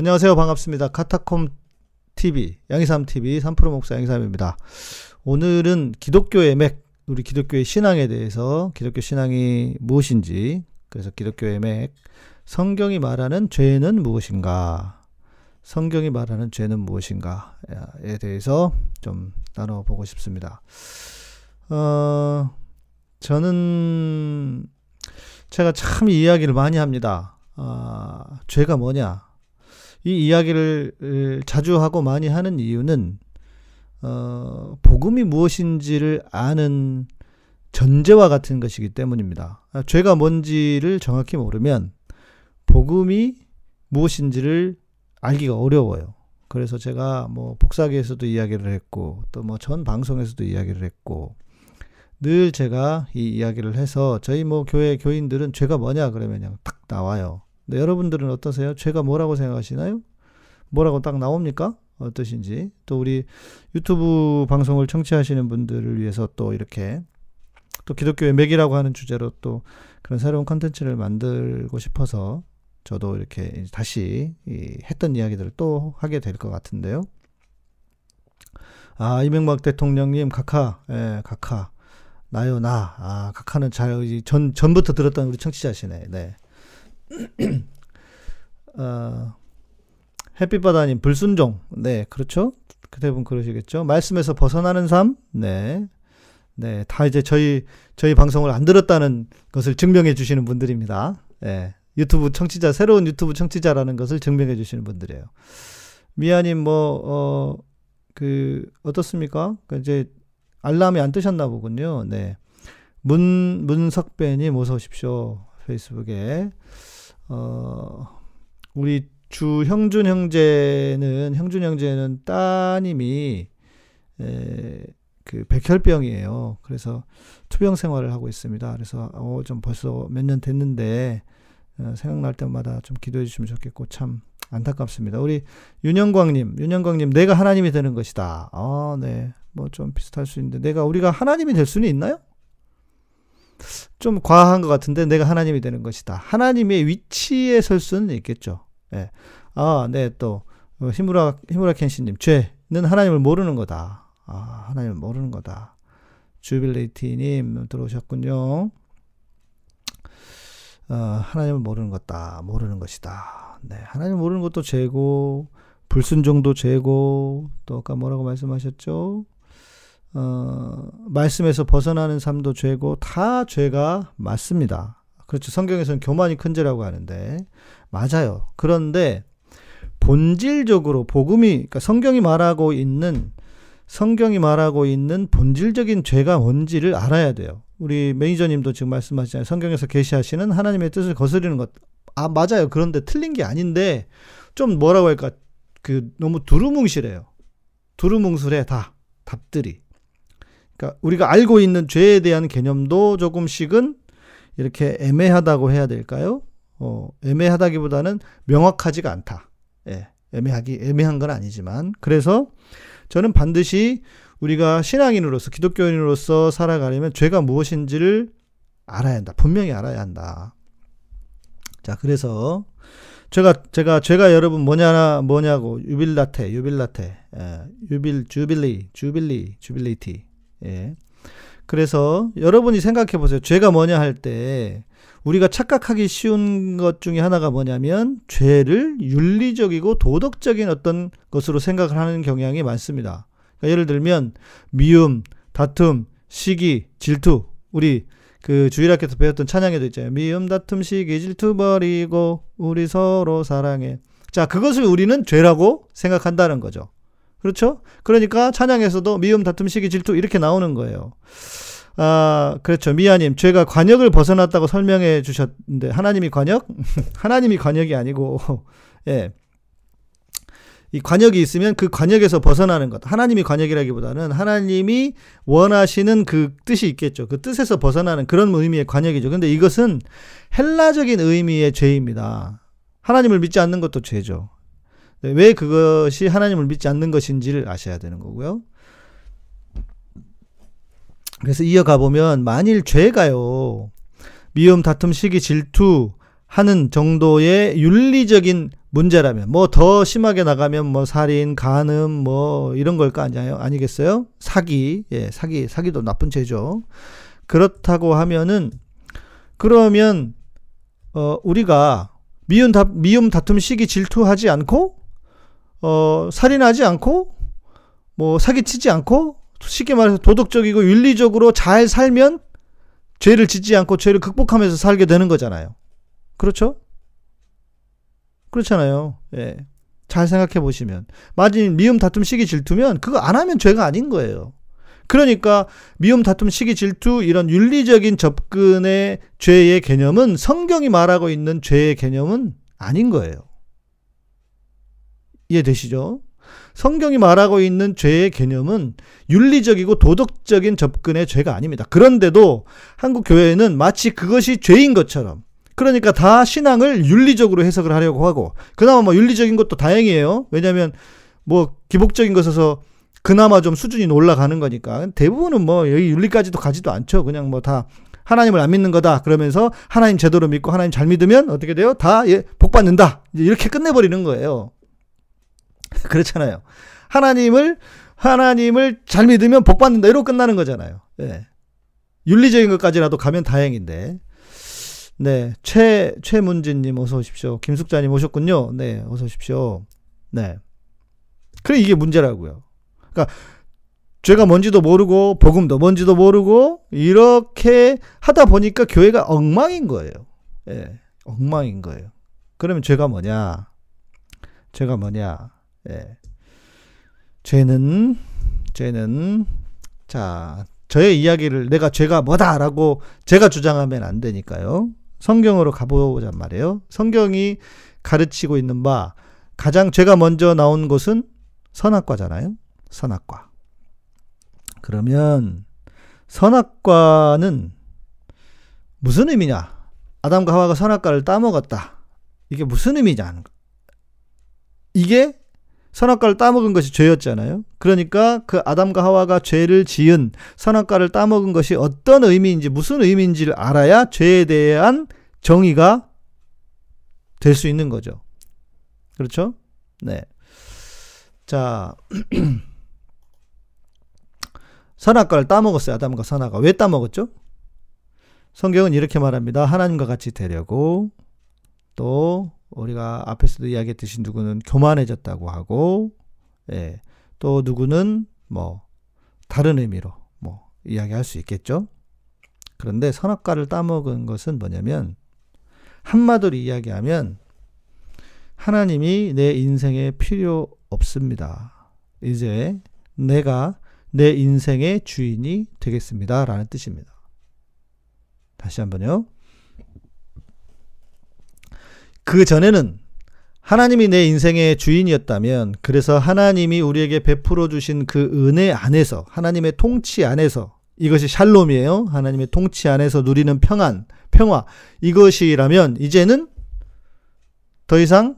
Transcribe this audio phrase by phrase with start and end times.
[0.00, 0.36] 안녕하세요.
[0.36, 0.86] 반갑습니다.
[0.86, 1.48] 카타콤
[2.14, 4.56] TV, 양희삼 TV, 3프로 목사 양희삼입니다.
[5.24, 11.94] 오늘은 기독교의 맥, 우리 기독교의 신앙에 대해서 기독교 신앙이 무엇인지, 그래서 기독교의 맥,
[12.44, 15.02] 성경이 말하는 죄는 무엇인가,
[15.64, 20.62] 성경이 말하는 죄는 무엇인가에 대해서 좀 나눠보고 싶습니다.
[21.70, 22.54] 어,
[23.18, 24.64] 저는
[25.50, 27.36] 제가 참 이야기를 많이 합니다.
[27.56, 29.27] 아, 죄가 뭐냐?
[30.08, 33.18] 이 이야기를 자주 하고 많이 하는 이유는
[34.00, 37.06] 어, 복음이 무엇인지를 아는
[37.72, 39.66] 전제와 같은 것이기 때문입니다.
[39.72, 41.92] 아, 죄가 뭔지를 정확히 모르면
[42.64, 43.34] 복음이
[43.88, 44.76] 무엇인지를
[45.20, 46.14] 알기가 어려워요.
[46.48, 51.36] 그래서 제가 뭐 복사기에서도 이야기를 했고 또 뭐 전 방송에서도 이야기를 했고
[52.20, 57.42] 늘 제가 이 이야기를 해서 저희 뭐 교회 교인들은 죄가 뭐냐 그러면 그냥 딱 나와요.
[57.68, 58.74] 네, 여러분들은 어떠세요?
[58.74, 60.00] 죄가 뭐라고 생각하시나요?
[60.70, 61.76] 뭐라고 딱 나옵니까?
[61.98, 62.70] 어떠신지.
[62.86, 63.24] 또 우리
[63.74, 67.02] 유튜브 방송을 청취하시는 분들을 위해서 또 이렇게
[67.84, 69.62] 또 기독교의 맥이라고 하는 주제로 또
[70.02, 72.42] 그런 새로운 컨텐츠를 만들고 싶어서
[72.84, 74.34] 저도 이렇게 다시
[74.90, 77.02] 했던 이야기들을 또 하게 될 것 같은데요.
[78.96, 81.70] 아, 이명박 대통령님, 카카, 예, 카카.
[82.30, 82.94] 나요, 나.
[82.98, 83.92] 아, 카카는 잘,
[84.24, 86.06] 전, 전부터 들었던 우리 청취자시네.
[86.08, 86.36] 네.
[88.78, 89.34] 어,
[90.40, 91.60] 햇빛바다님 불순종.
[91.70, 92.52] 네, 그렇죠.
[92.90, 93.84] 그 대부분 그러시겠죠.
[93.84, 95.16] 말씀에서 벗어나는 삶.
[95.32, 95.88] 네.
[96.60, 97.64] 네, 다 이제 저희
[97.94, 101.22] 저희 방송을 안 들었다는 것을 증명해 주시는 분들입니다.
[101.40, 105.22] 네, 유튜브 청취자 새로운 유튜브 청취자라는 것을 증명해 주시는 분들이에요.
[106.14, 107.62] 미아님 뭐어그
[108.82, 109.56] 어떻습니까?
[109.68, 110.10] 그 이제
[110.60, 112.02] 알람이 안 뜨셨나 보군요.
[112.08, 112.36] 네,
[113.02, 115.46] 문 문석배님 어서 오십시오.
[115.64, 116.50] 페이스북에
[117.28, 118.06] 어,
[118.74, 123.48] 우리 주 형준 형제는 형준 형제는 따님이
[124.20, 124.84] 에,
[125.24, 126.58] 그 백혈병이에요.
[126.62, 127.04] 그래서
[127.50, 128.72] 투병 생활을 하고 있습니다.
[128.72, 131.22] 그래서 어, 좀 벌써 몇 년 됐는데
[131.78, 135.20] 어, 생각날 때마다 좀 기도해 주시면 좋겠고 참 안타깝습니다.
[135.20, 135.42] 우리
[135.84, 138.48] 윤영광님, 윤영광님, 내가 하나님이 되는 것이다.
[138.52, 142.18] 아, 네, 뭐 좀 비슷할 수 있는데 내가 우리가 하나님이 될 수는 있나요?
[143.98, 146.14] 좀 과한 것 같은데 내가 하나님이 되는 것이다.
[146.14, 148.64] 하나님의 위치에 설 수는 있겠죠.
[148.94, 149.10] 예.
[149.54, 150.42] 아, 네, 또,
[150.80, 154.06] 어, 히무라, 히무라 켄시님, 죄는 하나님을 모르는 거다.
[154.26, 155.76] 아, 하나님을 모르는 거다.
[156.40, 158.70] 주빌레이티님 들어오셨군요.
[160.90, 162.40] 어, 하나님을 모르는 것다.
[162.44, 163.58] 모르는 것이다.
[163.62, 165.48] 네, 하나님을 모르는 것도 죄고,
[165.88, 169.24] 불순종도 죄고, 또 아까 뭐라고 말씀하셨죠?
[170.14, 175.02] 어, 말씀에서 벗어나는 삶도 죄고 다 죄가 맞습니다.
[175.26, 175.50] 그렇죠.
[175.50, 177.36] 성경에서는 교만이 큰 죄라고 하는데
[177.90, 178.46] 맞아요.
[178.56, 179.24] 그런데
[180.00, 183.32] 본질적으로 복음이 그러니까 성경이 말하고 있는
[183.86, 187.62] 성경이 말하고 있는 본질적인 죄가 뭔지를 알아야 돼요.
[187.78, 189.44] 우리 매니저님도 지금 말씀하시잖아요.
[189.44, 191.70] 성경에서 계시하시는 하나님의 뜻을 거스르는 것.
[192.14, 192.68] 아, 맞아요.
[192.68, 194.06] 그런데 틀린 게 아닌데
[194.54, 195.30] 좀 뭐라고 할까?
[195.82, 197.26] 그 너무 두루뭉실해요.
[197.96, 199.80] 두루뭉술해 다 답들이.
[200.78, 203.96] 그러니까 우리가 알고 있는 죄에 대한 개념도 조금씩은
[204.56, 206.40] 이렇게 애매하다고 해야 될까요?
[206.78, 209.50] 어, 애매하다기보다는 명확하지가 않다.
[209.88, 212.46] 예, 애매하기 애매한 건 아니지만 그래서
[213.08, 214.02] 저는 반드시
[214.40, 218.30] 우리가 신앙인으로서 기독교인으로서 살아가려면 죄가 무엇인지를
[218.86, 219.32] 알아야 한다.
[219.36, 220.54] 분명히 알아야 한다.
[221.82, 222.64] 자, 그래서
[223.30, 230.27] 제가 제가 제가 여러분 뭐냐 뭐냐고 유빌라테 유빌라테 예, 유빌 주빌리 주빌리 주빌리티
[230.64, 230.96] 예.
[231.66, 233.40] 그래서 여러분이 생각해 보세요.
[233.40, 234.84] 죄가 뭐냐 할 때
[235.24, 242.62] 우리가 착각하기 쉬운 것 중에 하나가 뭐냐면 죄를 윤리적이고 도덕적인 어떤 것으로 생각을 하는 경향이
[242.62, 243.26] 많습니다.
[243.58, 244.32] 그러니까 예를 들면
[244.70, 247.44] 미움, 다툼, 시기, 질투.
[247.72, 248.06] 우리
[248.42, 250.12] 그 주일학교에서 배웠던 찬양에도 있잖아요.
[250.12, 253.98] 미움, 다툼, 시기, 질투 버리고 우리 서로 사랑해.
[254.30, 256.88] 자, 그것을 우리는 죄라고 생각한다는 거죠.
[257.40, 257.80] 그렇죠?
[258.02, 261.12] 그러니까 찬양에서도 미움, 다툼, 시기, 질투 이렇게 나오는 거예요.
[261.96, 262.92] 아, 그렇죠.
[262.92, 266.66] 미아님, 죄가 관역을 벗어났다고 설명해 주셨는데, 하나님이 관역?
[267.16, 268.64] 하나님이 관역이 아니고,
[269.08, 269.32] 예.
[270.90, 273.02] 이 관역이 있으면 그 관역에서 벗어나는 것.
[273.04, 275.12] 하나님이 관역이라기보다는 하나님이
[275.44, 277.26] 원하시는 그 뜻이 있겠죠.
[277.26, 279.28] 그 뜻에서 벗어나는 그런 의미의 관역이죠.
[279.28, 280.00] 근데 이것은
[280.56, 282.62] 헬라적인 의미의 죄입니다.
[283.02, 284.48] 하나님을 믿지 않는 것도 죄죠.
[285.22, 288.62] 네, 왜 그것이 하나님을 믿지 않는 것인지를 아셔야 되는 거고요.
[291.40, 293.90] 그래서 이어가 보면 만일 죄가요.
[294.52, 296.12] 미움, 다툼, 시기, 질투
[296.46, 303.56] 하는 정도의 윤리적인 문제라면 뭐 더 심하게 나가면 뭐 살인, 간음 뭐 이런 걸까 아니요
[303.56, 304.26] 아니겠어요?
[304.40, 306.82] 사기, 예, 사기, 사기도 나쁜 죄죠.
[307.46, 308.70] 그렇다고 하면은
[309.56, 310.34] 그러면
[311.12, 312.12] 어 우리가
[312.46, 314.97] 미움 다 미움 다툼 시기 질투하지 않고
[315.80, 317.34] 어 살인하지 않고
[318.14, 322.40] 뭐 사기치지 않고 쉽게 말해서 도덕적이고 윤리적으로 잘 살면
[323.18, 325.74] 죄를 짓지 않고 죄를 극복하면서 살게 되는 거잖아요.
[326.36, 326.76] 그렇죠?
[328.50, 329.18] 그렇잖아요.
[329.36, 329.56] 예.
[330.08, 331.06] 잘 생각해 보시면.
[331.34, 334.54] 마진 미움, 다툼, 시기, 질투면 그거 안 하면 죄가 아닌 거예요.
[335.06, 335.66] 그러니까
[335.98, 343.10] 미움, 다툼, 시기, 질투 이런 윤리적인 접근의 죄의 개념은 성경이 말하고 있는 죄의 개념은 아닌
[343.10, 343.34] 거예요.
[345.48, 346.20] 이해되시죠?
[346.74, 348.94] 성경이 말하고 있는 죄의 개념은
[349.30, 351.84] 윤리적이고 도덕적인 접근의 죄가 아닙니다.
[351.88, 352.64] 그런데도
[352.96, 355.42] 한국 교회는 마치 그것이 죄인 것처럼
[355.74, 360.46] 그러니까 다 신앙을 윤리적으로 해석을 하려고 하고 그나마 뭐 윤리적인 것도 다행이에요.
[360.50, 360.92] 왜냐하면
[361.44, 362.82] 뭐 기복적인 것에서
[363.22, 367.24] 그나마 좀 수준이 올라가는 거니까 대부분은 뭐 여기 윤리까지도 가지도 않죠.
[367.24, 367.86] 그냥 뭐 다
[368.24, 369.22] 하나님을 안 믿는 거다.
[369.22, 371.94] 그러면서 하나님 제대로 믿고 하나님 잘 믿으면 어떻게 돼요?
[371.94, 373.22] 다 예, 복 받는다.
[373.34, 374.70] 이렇게 끝내버리는 거예요.
[376.08, 376.62] 그렇잖아요.
[377.08, 377.78] 하나님을
[378.16, 380.08] 하나님을 잘 믿으면 복 받는다.
[380.08, 381.00] 이러고 끝나는 거잖아요.
[381.20, 381.46] 예.
[382.26, 384.18] 윤리적인 것까지라도 가면 다행인데.
[385.20, 387.58] 네, 최 최문진님 어서 오십시오.
[387.58, 388.72] 김숙자님 오셨군요.
[388.74, 389.86] 네, 어서 오십시오.
[390.30, 390.58] 네.
[391.62, 392.62] 그래 이게 문제라고요.
[393.12, 393.26] 그러니까
[394.22, 400.12] 죄가 뭔지도 모르고 복음도 뭔지도 모르고 이렇게 하다 보니까 교회가 엉망인 거예요.
[400.68, 402.12] 예, 엉망인 거예요.
[402.56, 403.68] 그러면 죄가 뭐냐?
[404.72, 405.50] 죄가 뭐냐?
[405.88, 406.16] 예.
[407.42, 408.16] 죄는
[408.74, 409.46] 죄는
[410.06, 414.90] 자 저의 이야기를 내가 죄가 뭐다라고 제가 주장하면 안 되니까요.
[415.20, 416.82] 성경으로 가보자 말이에요.
[416.90, 417.58] 성경이
[418.02, 419.14] 가르치고 있는 바
[419.56, 421.24] 가장 죄가 먼저 나온 것은
[421.72, 422.54] 선악과잖아요.
[422.90, 423.50] 선악과.
[424.80, 425.64] 그러면
[426.28, 427.72] 선악과는
[429.00, 429.76] 무슨 의미냐?
[430.22, 431.98] 아담과 하와가 선악과를 따먹었다.
[432.50, 433.42] 이게 무슨 의미냐?
[434.94, 435.38] 이게
[435.92, 437.64] 선악과를 따먹은 것이 죄였잖아요.
[437.78, 444.44] 그러니까 그 아담과 하와가 죄를 지은 선악과를 따먹은 것이 어떤 의미인지 무슨 의미인지를 알아야 죄에
[444.44, 445.06] 대한
[445.40, 446.08] 정의가
[447.40, 448.20] 될 수 있는 거죠.
[449.16, 449.54] 그렇죠?
[450.02, 450.22] 네.
[451.46, 451.94] 자,
[454.96, 455.94] 선악과를 따먹었어요.
[455.96, 456.58] 아담과 선악과.
[456.58, 457.28] 왜 따먹었죠?
[458.52, 459.64] 성경은 이렇게 말합니다.
[459.64, 461.10] 하나님과 같이 되려고
[461.94, 466.12] 또 우리가 앞에서도 이야기했듯이 누구는 교만해졌다고 하고,
[466.72, 467.00] 예,
[467.38, 468.82] 또 누구는 뭐
[469.48, 471.88] 다른 의미로 뭐 이야기할 수 있겠죠.
[472.76, 475.16] 그런데 선악과를 따먹은 것은 뭐냐면
[476.02, 477.38] 한마디로 이야기하면
[478.54, 481.92] 하나님이 내 인생에 필요 없습니다.
[482.22, 482.80] 이제
[483.14, 483.78] 내가
[484.10, 486.44] 내 인생의 주인이 되겠습니다.
[486.44, 487.12] 라는 뜻입니다.
[488.56, 489.26] 다시 한번요.
[492.28, 492.98] 그 전에는
[493.62, 500.76] 하나님이 내 인생의 주인이었다면 그래서 하나님이 우리에게 베풀어 주신 그 은혜 안에서 하나님의 통치 안에서
[500.98, 502.04] 이것이 샬롬이에요.
[502.10, 504.66] 하나님의 통치 안에서 누리는 평안, 평화
[505.00, 506.48] 이것이라면 이제는
[507.86, 508.36] 더 이상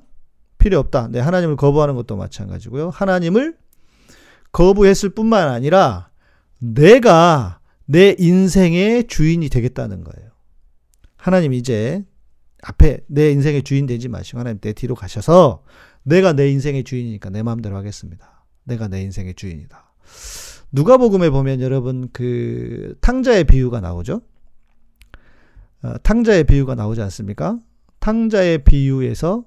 [0.59, 1.09] 필요 없다.
[1.11, 2.91] 네, 하나님을 거부하는 것도 마찬가지고요.
[2.91, 3.57] 하나님을
[4.53, 6.11] 거부했을 뿐만 아니라
[6.61, 10.31] 내가 내 인생의 주인이 되겠다는 거예요.
[11.17, 12.05] 하나님 이제
[12.63, 15.65] 앞에 내 인생의 주인 되지 마시고 하나님 내 뒤로 가셔서
[16.03, 18.45] 내가 내 인생의 주인이니까 내 마음대로 하겠습니다.
[18.65, 19.93] 내가 내 인생의 주인이다.
[20.73, 24.23] 누가복음에 보면 여러분 그 탕자의 비유가 나오죠.
[25.83, 27.59] 어, 탕자의 비유가 나오지 않습니까?
[28.01, 29.45] 탕자의 비유에서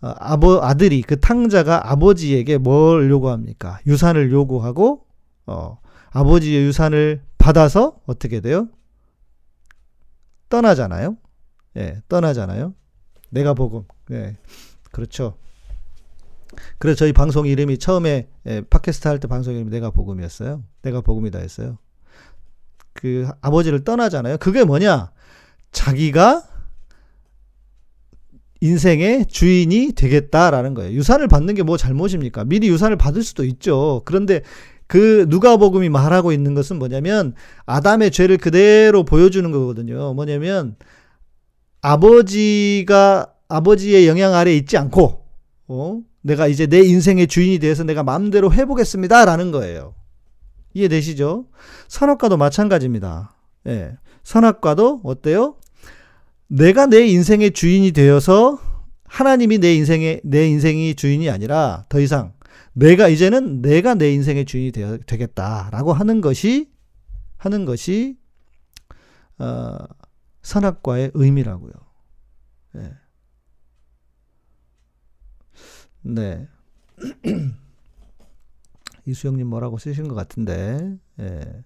[0.00, 3.80] 어, 아버 아들이 그 탕자가 아버지에게 뭘 요구합니까?
[3.86, 5.06] 유산을 요구하고
[5.46, 5.78] 어,
[6.10, 8.68] 아버지의 유산을 받아서 어떻게 돼요?
[10.48, 11.16] 떠나잖아요.
[11.76, 12.74] 예, 떠나잖아요.
[13.30, 13.84] 내가 복음.
[14.12, 14.36] 예,
[14.92, 15.36] 그렇죠.
[16.78, 20.62] 그래서 저희 방송 이름이 처음에 예, 팟캐스트 할 때 방송 이름이 내가 복음이었어요.
[20.82, 21.78] 내가 복음이다 했어요.
[22.92, 24.38] 그 아버지를 떠나잖아요.
[24.38, 25.10] 그게 뭐냐?
[25.72, 26.44] 자기가
[28.60, 30.92] 인생의 주인이 되겠다라는 거예요.
[30.92, 32.44] 유산을 받는 게 뭐 잘못입니까?
[32.44, 34.02] 미리 유산을 받을 수도 있죠.
[34.04, 34.42] 그런데
[34.86, 37.34] 그 누가복음이 말하고 있는 것은 뭐냐면
[37.66, 40.14] 아담의 죄를 그대로 보여주는 거거든요.
[40.14, 40.76] 뭐냐면
[41.84, 45.22] 아버지가 아버지의 영향 아래 있지 않고
[45.68, 46.00] 어?
[46.22, 49.94] 내가 이제 내 인생의 주인이 되어서 내가 마음대로 해보겠습니다 라는 거예요.
[50.72, 51.44] 이해되시죠?
[51.88, 53.36] 선악과도 마찬가지입니다.
[53.66, 53.92] 예.
[54.22, 55.56] 선악과도 어때요?
[56.46, 58.58] 내가 내 인생의 주인이 되어서
[59.04, 62.32] 하나님이 내 인생의 내 인생이 주인이 아니라 더 이상
[62.72, 66.70] 내가 이제는 내가 내 인생의 주인이 되어, 되겠다라고 하는 것이
[67.36, 68.16] 하는 것이
[69.38, 69.76] 어,
[70.44, 71.72] 선악과의 의미라고요.
[72.72, 72.92] 네.
[76.02, 76.48] 네.
[79.06, 81.64] 이수영님 뭐라고 쓰신 것 같은데, 예.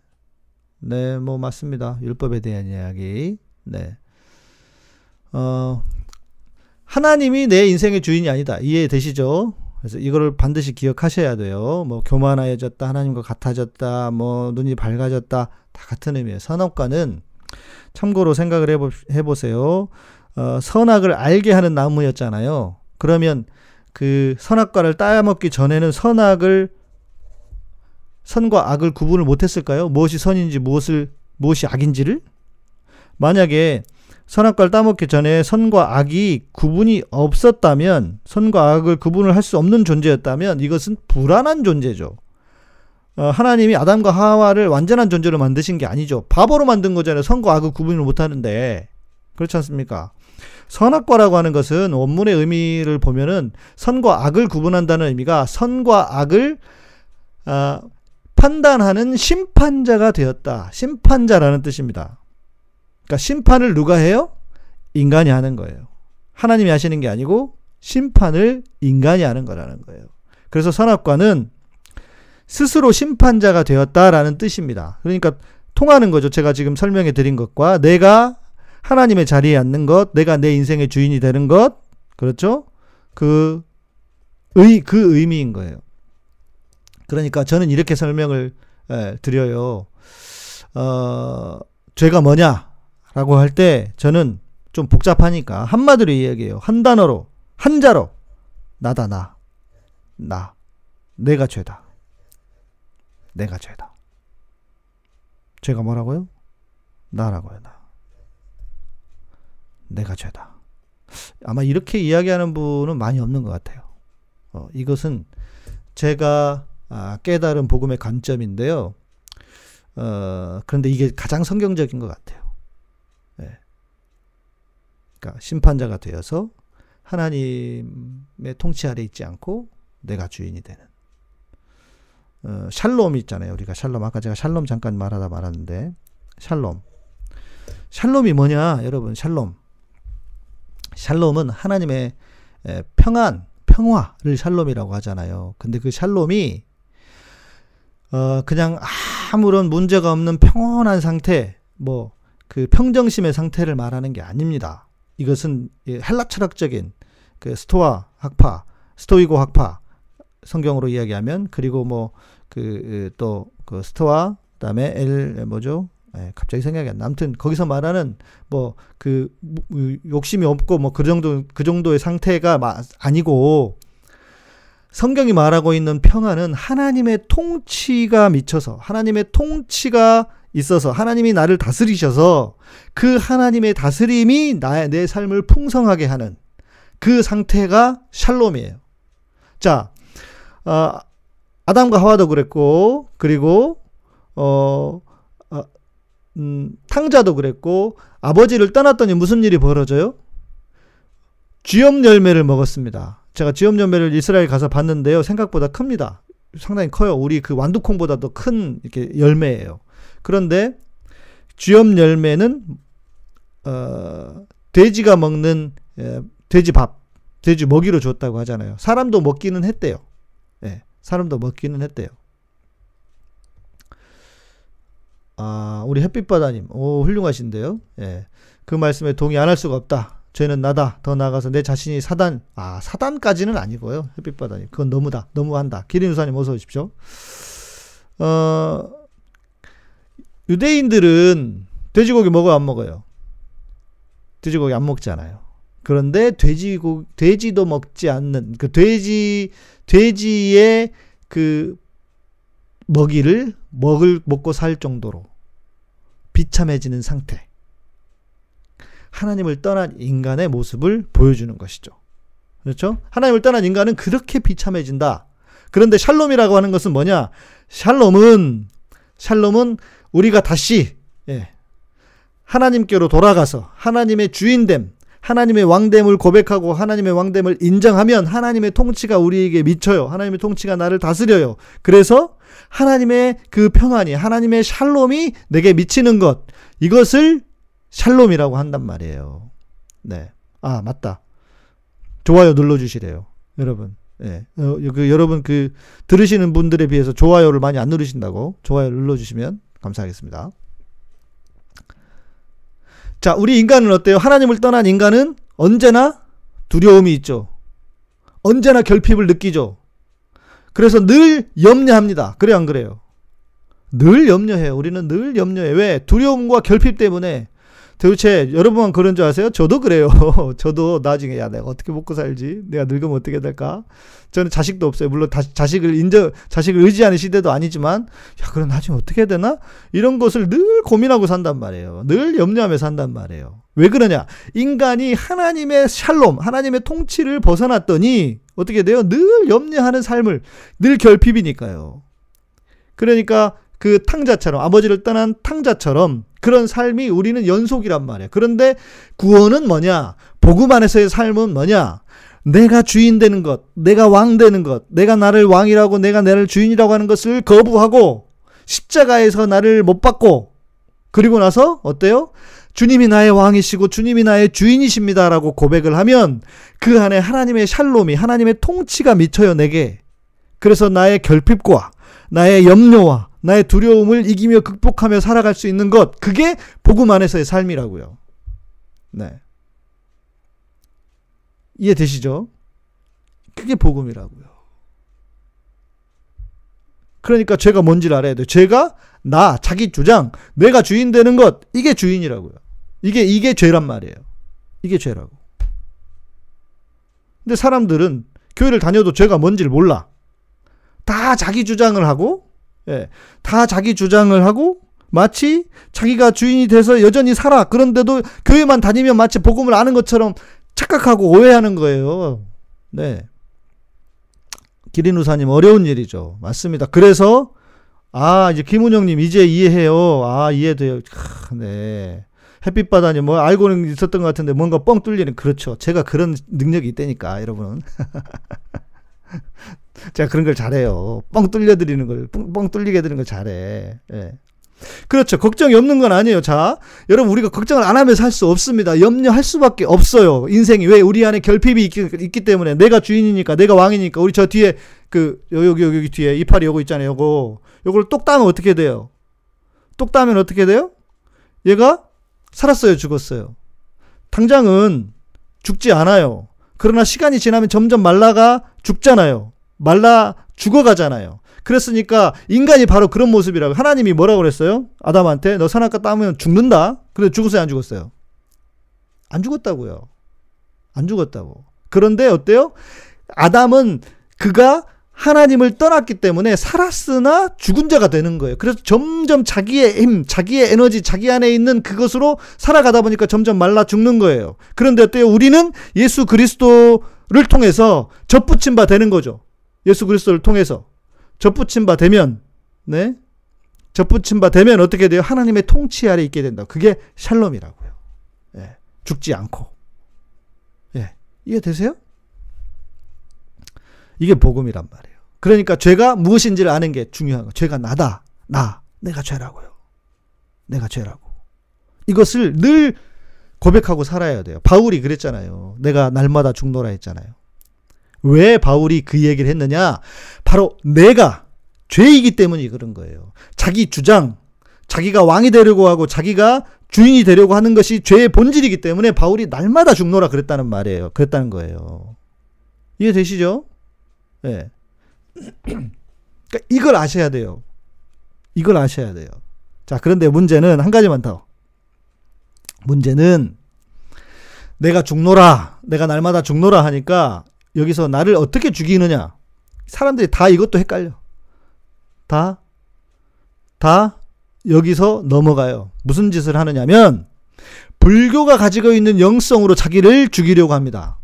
[0.79, 1.99] 네, 뭐 맞습니다.
[2.01, 3.37] 율법에 대한 이야기.
[3.65, 3.99] 네.
[5.33, 5.83] 어,
[6.85, 8.59] 하나님이 내 인생의 주인이 아니다.
[8.61, 9.55] 이해되시죠?
[9.81, 11.85] 그래서 이거를 반드시 기억하셔야 돼요.
[11.85, 16.39] 뭐 교만하여졌다, 하나님과 같아졌다, 뭐 눈이 밝아졌다, 다 같은 의미예요.
[16.39, 17.23] 선악과는
[17.95, 19.89] 참고로 생각을 해보, 해보세요.
[20.37, 22.77] 어, 선악을 알게 하는 나무였잖아요.
[22.99, 23.45] 그러면
[23.93, 26.71] 그 선악과를 따먹기 전에는 선악을
[28.23, 29.89] 선과 악을 구분을 못했을까요?
[29.89, 32.21] 무엇이 선인지 무엇을 무엇이 악인지를
[33.17, 33.83] 만약에
[34.27, 40.97] 선악과를 따먹기 전에 선과 악이 구분이 없었다면 선과 악을 구분을 할 수 없는 존재였다면 이것은
[41.09, 42.19] 불안한 존재죠.
[43.19, 46.25] 어, 하나님이 아담과 하와를 완전한 존재로 만드신 게 아니죠.
[46.29, 47.23] 바보로 만든 거잖아요.
[47.23, 48.89] 선과 악을 구분을 못 하는데
[49.35, 50.13] 그렇지 않습니까?
[50.69, 56.59] 선악과라고 하는 것은 원문의 의미를 보면은 선과 악을 구분한다는 의미가 선과 악을
[57.47, 57.81] 어,
[58.37, 60.71] 판단하는 심판자가 되었다.
[60.73, 62.21] 심판자라는 뜻입니다.
[63.05, 64.31] 그러니까 심판을 누가 해요?
[64.95, 65.89] 인간이 하는 거예요.
[66.35, 70.05] 하나님이 하시는 게 아니고 심판을 인간이 하는 거라는 거예요.
[70.51, 71.51] 그래서 선악과는
[72.49, 74.99] 스스로 심판자가 되었다라는 뜻입니다.
[75.03, 75.33] 그러니까
[75.75, 76.31] 통하는 거죠.
[76.31, 78.37] 제가 지금 설명해 드린 것과 내가
[78.83, 81.77] 하나님의 자리에 앉는 것, 내가 내 인생의 주인이 되는 것,
[82.17, 82.65] 그렇죠?
[83.15, 83.63] 그
[84.55, 85.79] 의, 그 의미인 거예요.
[87.07, 88.55] 그러니까 저는 이렇게 설명을
[88.91, 89.87] 예, 드려요.
[90.75, 91.59] 어,
[91.95, 92.69] 죄가 뭐냐?
[93.15, 94.41] 라고 할 때 저는
[94.73, 96.59] 좀 복잡하니까 한마디로 이야기해요.
[96.63, 97.27] 한 단어로,
[97.57, 98.11] 한자로.
[98.79, 99.37] 나다, 나.
[100.17, 100.55] 나.
[101.17, 101.83] 내가 죄다.
[103.33, 103.93] 내가 죄다.
[105.61, 106.29] 죄가 뭐라고요?
[107.11, 107.79] 나라고요, 나.
[109.89, 110.55] 내가 죄다.
[111.45, 113.83] 아마 이렇게 이야기하는 분은 많이 없는 것 같아요.
[114.53, 115.25] 어, 이것은
[115.95, 118.95] 제가 아, 깨달은 복음의 관점인데요.
[119.97, 122.55] 어, 그런데 이게 가장 성경적인 것 같아요.
[123.37, 123.59] 네.
[125.19, 126.51] 그러니까 심판자가 되어서
[127.03, 129.69] 하나님의 통치 아래 있지 않고
[130.01, 130.87] 내가 주인이 되는.
[132.45, 133.53] 어, 샬롬 있잖아요.
[133.53, 135.93] 우리가 샬롬 아까 제가 샬롬 잠깐 말하다 말았는데
[136.39, 136.83] 샬롬.
[137.91, 139.15] 샬롬이 뭐냐, 여러분?
[139.15, 139.55] 샬롬.
[140.95, 142.13] 샬롬은 하나님의
[142.97, 145.55] 평안, 평화를 샬롬이라고 하잖아요.
[145.59, 146.65] 근데 그 샬롬이
[148.11, 148.79] 어, 그냥
[149.33, 152.13] 아무런 문제가 없는 평온한 상태, 뭐,
[152.49, 154.89] 그 평정심의 상태를 말하는 게 아닙니다.
[155.19, 156.93] 이것은 헬라 철학적인
[157.39, 158.65] 그 스토아 학파,
[158.97, 159.81] 스토이고 학파,
[160.49, 162.11] 성경으로 이야기하면, 그리고 뭐,
[162.49, 165.89] 그, 또, 그 스토아, 그 다음에 엘, 뭐죠?
[166.17, 167.05] 예, 갑자기 생각이 안 나.
[167.05, 168.17] 아무튼 거기서 말하는
[168.49, 169.29] 뭐 그
[170.09, 172.59] 욕심이 없고 뭐 그 정도 그 정도의 상태가
[172.99, 173.79] 아니고
[174.91, 182.55] 성경이 말하고 있는 평안은 하나님의 통치가 미쳐서 하나님의 통치가 있어서 하나님이 나를 다스리셔서
[182.95, 186.37] 그 하나님의 다스림이 나의 내 삶을 풍성하게 하는
[186.99, 188.79] 그 상태가 샬롬이에요.
[189.61, 189.91] 자,
[190.65, 190.93] 어,
[191.67, 193.81] 아담과 하와도 그랬고 그리고
[194.37, 195.01] 어,
[195.51, 195.63] 어
[196.37, 200.15] 음, 탕자도 그랬고 아버지를 떠났더니 무슨 일이 벌어져요?
[201.63, 203.23] 쥐염 열매를 먹었습니다.
[203.35, 205.23] 제가 지엄 열매를 이스라엘 가서 봤는데요.
[205.23, 206.23] 생각보다 큽니다.
[206.59, 207.15] 상당히 커요.
[207.15, 209.81] 우리 그 완두콩보다도 큰 이렇게 열매예요.
[210.23, 210.79] 그런데
[211.57, 212.65] 쥐엄 열매는
[213.65, 217.01] 어, 돼지가 먹는 예, 돼지 밥,
[217.43, 218.77] 돼지 먹이로 줬다고 하잖아요.
[218.79, 219.99] 사람도 먹기는 했대요.
[220.99, 222.09] 예, 사람도 먹기는 했대요.
[225.37, 227.81] 아, 우리 햇빛바다님, 오 훌륭하신데요.
[228.01, 228.27] 예,
[228.65, 230.17] 그 말씀에 동의 안 할 수가 없다.
[230.33, 230.99] 죄는 나다.
[231.03, 234.11] 더 나아가서 내 자신이 사단, 아, 사단까지는 아니고요.
[234.19, 234.69] 햇빛바다님.
[234.71, 235.29] 그건 너무다.
[235.33, 235.85] 너무한다.
[235.89, 236.91] 기린우사님 어서 오십시오.
[238.19, 238.91] 어,
[240.49, 243.05] 유대인들은 돼지고기 먹어요, 안 먹어요?
[244.41, 245.41] 돼지고기 안 먹잖아요.
[245.83, 249.51] 그런데 돼지고 돼지도 먹지 않는 그 돼지
[249.87, 250.93] 돼지의
[251.29, 251.77] 그
[252.87, 255.27] 먹이를 먹을 먹고 살 정도로
[256.33, 257.47] 비참해지는 상태.
[259.11, 261.93] 하나님을 떠난 인간의 모습을 보여주는 것이죠.
[262.63, 262.99] 그렇죠?
[263.11, 265.27] 하나님을 떠난 인간은 그렇게 비참해진다.
[265.71, 267.31] 그런데 샬롬이라고 하는 것은 뭐냐?
[267.69, 268.69] 샬롬은
[269.17, 269.77] 샬롬은
[270.13, 270.97] 우리가 다시
[271.29, 271.51] 예,
[272.45, 274.93] 하나님께로 돌아가서 하나님의 주인됨,
[275.29, 280.07] 하나님의 왕됨을 고백하고 하나님의 왕됨을 인정하면 하나님의 통치가 우리에게 미쳐요.
[280.07, 281.57] 하나님의 통치가 나를 다스려요.
[281.83, 282.37] 그래서
[282.71, 286.47] 하나님의 그 평안이 하나님의 샬롬이 내게 미치는 것
[286.81, 287.43] 이것을
[287.91, 289.51] 샬롬이라고 한단 말이에요.
[290.01, 290.33] 네.
[290.63, 291.21] 아, 맞다.
[292.25, 293.27] 좋아요 눌러 주시래요.
[293.59, 293.97] 여러분.
[294.23, 294.47] 예.
[294.57, 295.73] 어, 그 여러분 그
[296.07, 300.53] 들으시는 분들에 비해서 좋아요를 많이 안 누르신다고 좋아요 눌러 주시면 감사하겠습니다.
[303.29, 304.17] 자, 우리 인간은 어때요?
[304.17, 306.23] 하나님을 떠난 인간은 언제나
[306.71, 307.49] 두려움이 있죠.
[308.41, 309.77] 언제나 결핍을 느끼죠.
[310.73, 312.37] 그래서 늘 염려합니다.
[312.39, 313.01] 그래 안 그래요?
[313.93, 314.75] 늘 염려해요.
[314.75, 315.73] 우리는 늘 염려해.
[315.73, 315.99] 왜?
[316.07, 317.49] 두려움과 결핍 때문에
[317.99, 319.51] 도대체 여러분만 그런 줄 아세요?
[319.51, 320.09] 저도 그래요.
[320.57, 322.63] 저도 나중에 야 내가 어떻게 먹고 살지?
[322.69, 323.85] 내가 늙으면 어떻게 될까?
[324.31, 325.09] 저는 자식도 없어요.
[325.09, 328.03] 물론 다, 자식을 인정 자식을 의지하는 시대도 아니지만
[328.43, 329.59] 야 그럼 나중에 어떻게 해야 되나?
[329.93, 332.05] 이런 것을 늘 고민하고 산단 말이에요.
[332.07, 333.63] 늘 염려하며 산단 말이에요.
[333.75, 334.27] 왜 그러냐?
[334.55, 339.09] 인간이 하나님의 샬롬, 하나님의 통치를 벗어났더니 어떻게 돼요?
[339.09, 340.43] 늘 염려하는 삶을
[340.79, 342.03] 늘 결핍이니까요.
[342.95, 348.29] 그러니까 그 탕자처럼 아버지를 떠난 탕자처럼 그런 삶이 우리는 연속이란 말이에요.
[348.31, 348.75] 그런데
[349.17, 350.15] 구원은 뭐냐?
[350.41, 352.01] 복음 안에서의 삶은 뭐냐?
[352.45, 357.07] 내가 주인 되는 것, 내가 왕 되는 것, 내가 나를 왕이라고 내가 나를 주인이라고 하는
[357.07, 358.29] 것을 거부하고
[358.65, 360.53] 십자가에서 나를 못 받고
[361.11, 362.31] 그리고 나서 어때요?
[362.75, 366.43] 주님이 나의 왕이시고 주님이 나의 주인이십니다라고 고백을 하면
[366.79, 369.99] 그 안에 하나님의 샬롬이 하나님의 통치가 미쳐요 내게.
[370.61, 371.91] 그래서 나의 결핍과
[372.31, 378.19] 나의 염려와 나의 두려움을 이기며 극복하며 살아갈 수 있는 것, 그게 복음 안에서의 삶이라고요.
[379.13, 379.41] 네.
[381.79, 382.49] 이해되시죠?
[383.55, 384.49] 그게 복음이라고요.
[387.21, 388.45] 그러니까 죄가 뭔지를 알아야 돼요.
[388.45, 392.53] 죄가 나, 자기 주장, 내가 주인 되는 것, 이게 주인이라고요.
[393.03, 394.15] 이게, 이게 죄란 말이에요.
[394.83, 395.31] 이게 죄라고.
[397.45, 398.25] 근데 사람들은
[398.57, 400.09] 교회를 다녀도 죄가 뭔지를 몰라.
[401.05, 402.48] 다 자기 주장을 하고,
[402.89, 403.09] 예,
[403.43, 407.65] 다 자기 주장을 하고 마치 자기가 주인이 돼서 여전히 살아.
[407.65, 410.35] 그런데도 교회만 다니면 마치 복음을 아는 것처럼
[410.75, 412.45] 착각하고 오해하는 거예요.
[412.91, 413.23] 네.
[414.93, 416.39] 기린우사님 어려운 일이죠.
[416.41, 416.87] 맞습니다.
[416.87, 417.53] 그래서
[418.13, 420.23] 아 이제 김은영님 이제 이해해요.
[420.25, 420.97] 아 이해돼요.
[420.97, 422.25] 아, 네.
[422.67, 425.77] 햇빛바다니 뭐 알고는 있었던 것 같은데 뭔가 뻥 뚫리는 그렇죠.
[425.77, 427.83] 제가 그런 능력이 있다니까 여러분.
[430.15, 431.23] 제가 그런 걸 잘해요.
[431.33, 433.99] 뻥 뚫려 드리는 걸, 뻥, 뻥 뚫리게 드리는 걸 잘해.
[434.13, 434.33] 예.
[435.09, 435.39] 그렇죠.
[435.39, 436.41] 걱정이 없는 건 아니에요.
[436.41, 439.01] 자, 여러분, 우리가 걱정을 안 하면서 할 수 없습니다.
[439.01, 440.47] 염려할 수밖에 없어요.
[440.49, 440.87] 인생이.
[440.87, 441.01] 왜?
[441.01, 442.75] 우리 안에 결핍이 있기, 있기 때문에.
[442.75, 444.21] 내가 주인이니까, 내가 왕이니까.
[444.21, 444.77] 우리 저 뒤에,
[445.09, 447.09] 그, 여기, 여기, 여기 뒤에 이파리 요거 있잖아요.
[447.11, 447.59] 요거.
[447.87, 449.11] 요걸 똑 따면 어떻게 돼요?
[449.97, 450.93] 똑 따면 어떻게 돼요?
[451.67, 452.05] 얘가
[452.53, 452.97] 살았어요.
[452.97, 453.57] 죽었어요.
[454.31, 455.09] 당장은
[455.65, 456.47] 죽지 않아요.
[456.77, 459.53] 그러나 시간이 지나면 점점 말라가 죽잖아요.
[459.79, 461.41] 말라 죽어가잖아요.
[461.63, 464.87] 그랬으니까 인간이 바로 그런 모습이라고 하나님이 뭐라고 그랬어요?
[465.03, 467.01] 아담한테 너 선악과 따면 죽는다.
[467.13, 468.11] 그래 죽었어요, 안 죽었어요?
[469.31, 470.09] 안 죽었다고요.
[470.95, 471.65] 안 죽었다고.
[471.91, 472.73] 그런데 어때요?
[473.37, 474.01] 아담은
[474.39, 478.57] 그가 하나님을 떠났기 때문에 살았으나 죽은 자가 되는 거예요.
[478.57, 484.21] 그래서 점점 자기의 힘, 자기의 에너지, 자기 안에 있는 그것으로 살아가다 보니까 점점 말라 죽는
[484.21, 484.55] 거예요.
[484.77, 485.27] 그런데 어때요?
[485.27, 489.41] 우리는 예수 그리스도를 통해서 접붙임 바 되는 거죠.
[489.87, 490.89] 예수 그리스도를 통해서
[491.39, 492.43] 접붙임 바 되면
[492.85, 493.15] 네
[493.93, 495.21] 접붙임 바 되면 어떻게 돼요?
[495.21, 496.65] 하나님의 통치 아래 있게 된다.
[496.65, 497.93] 그게 샬롬이라고요.
[498.59, 499.67] 예, 죽지 않고
[500.97, 501.15] 예,
[501.45, 501.97] 이해되세요?
[504.19, 505.19] 이게 복음이란 말이에요.
[505.41, 507.53] 그러니까 죄가 무엇인지를 아는 게 중요한 거.
[507.53, 508.25] 죄가 나다.
[508.47, 508.83] 나.
[509.01, 509.73] 내가 죄라고요.
[510.67, 511.31] 내가 죄라고.
[512.07, 512.97] 이것을 늘
[513.59, 514.61] 고백하고 살아야 돼요.
[514.61, 515.77] 바울이 그랬잖아요.
[515.79, 517.35] 내가 날마다 죽노라 했잖아요.
[518.23, 520.01] 왜 바울이 그 얘기를 했느냐?
[520.45, 521.47] 바로 내가
[521.89, 523.33] 죄이기 때문이 그런 거예요.
[523.57, 524.37] 자기 주장,
[524.87, 530.29] 자기가 왕이 되려고 하고 자기가 주인이 되려고 하는 것이 죄의 본질이기 때문에 바울이 날마다 죽노라
[530.29, 531.11] 그랬다는 말이에요.
[531.11, 532.17] 그랬다는 거예요.
[532.99, 533.65] 이해되시죠?
[534.45, 534.49] 예.
[534.49, 534.71] 네.
[535.63, 537.63] 그러니까 이걸 아셔야 돼요.
[538.55, 539.29] 이걸 아셔야 돼요.
[539.87, 541.47] 자, 그런데 문제는 한 가지만 더.
[542.85, 543.57] 문제는
[544.79, 547.45] 내가 죽노라, 내가 날마다 죽노라 하니까
[547.79, 549.35] 여기서 나를 어떻게 죽이느냐.
[549.87, 551.19] 사람들이 다 이것도 헷갈려.
[552.27, 552.61] 다,
[553.79, 554.19] 다
[554.69, 555.91] 여기서 넘어가요.
[556.05, 557.27] 무슨 짓을 하느냐면,
[558.01, 561.19] 불교가 가지고 있는 영성으로 자기를 죽이려고 합니다.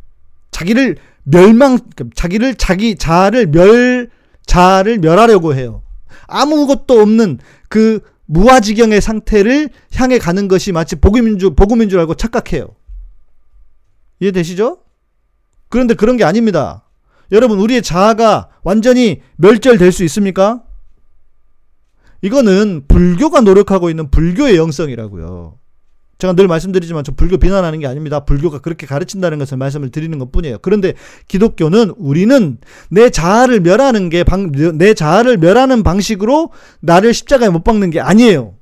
[0.51, 1.79] 자기를 멸망,
[2.15, 4.11] 자기를, 자기, 자를 멸,
[4.47, 5.83] 자를 멸하려고 해요.
[6.27, 7.39] 아무것도 없는
[7.69, 12.75] 그 무아지경의 상태를 향해 가는 것이 마치 복음인 줄, 복음인 줄 알고 착각해요.
[14.21, 14.84] 이해되시죠?
[15.69, 16.85] 그런데 그런 게 아닙니다.
[17.33, 20.63] 여러분, 우리의 자아가 완전히 멸절될 수 있습니까?
[22.23, 25.59] 이거는 불교가 노력하고 있는 불교의 영성이라고요.
[26.19, 28.21] 제가 늘 말씀드리지만 저 불교 비난하는 게 아닙니다.
[28.21, 30.59] 불교가 그렇게 가르친다는 것을 말씀을 드리는 것 뿐이에요.
[30.63, 30.95] 그런데
[31.29, 36.51] 기독교는 우리는 내 자아를 멸하는 게, 방, 내 자아를 멸하는 방식으로
[36.81, 38.55] 나를 십자가에 못 박는 게 아니에요.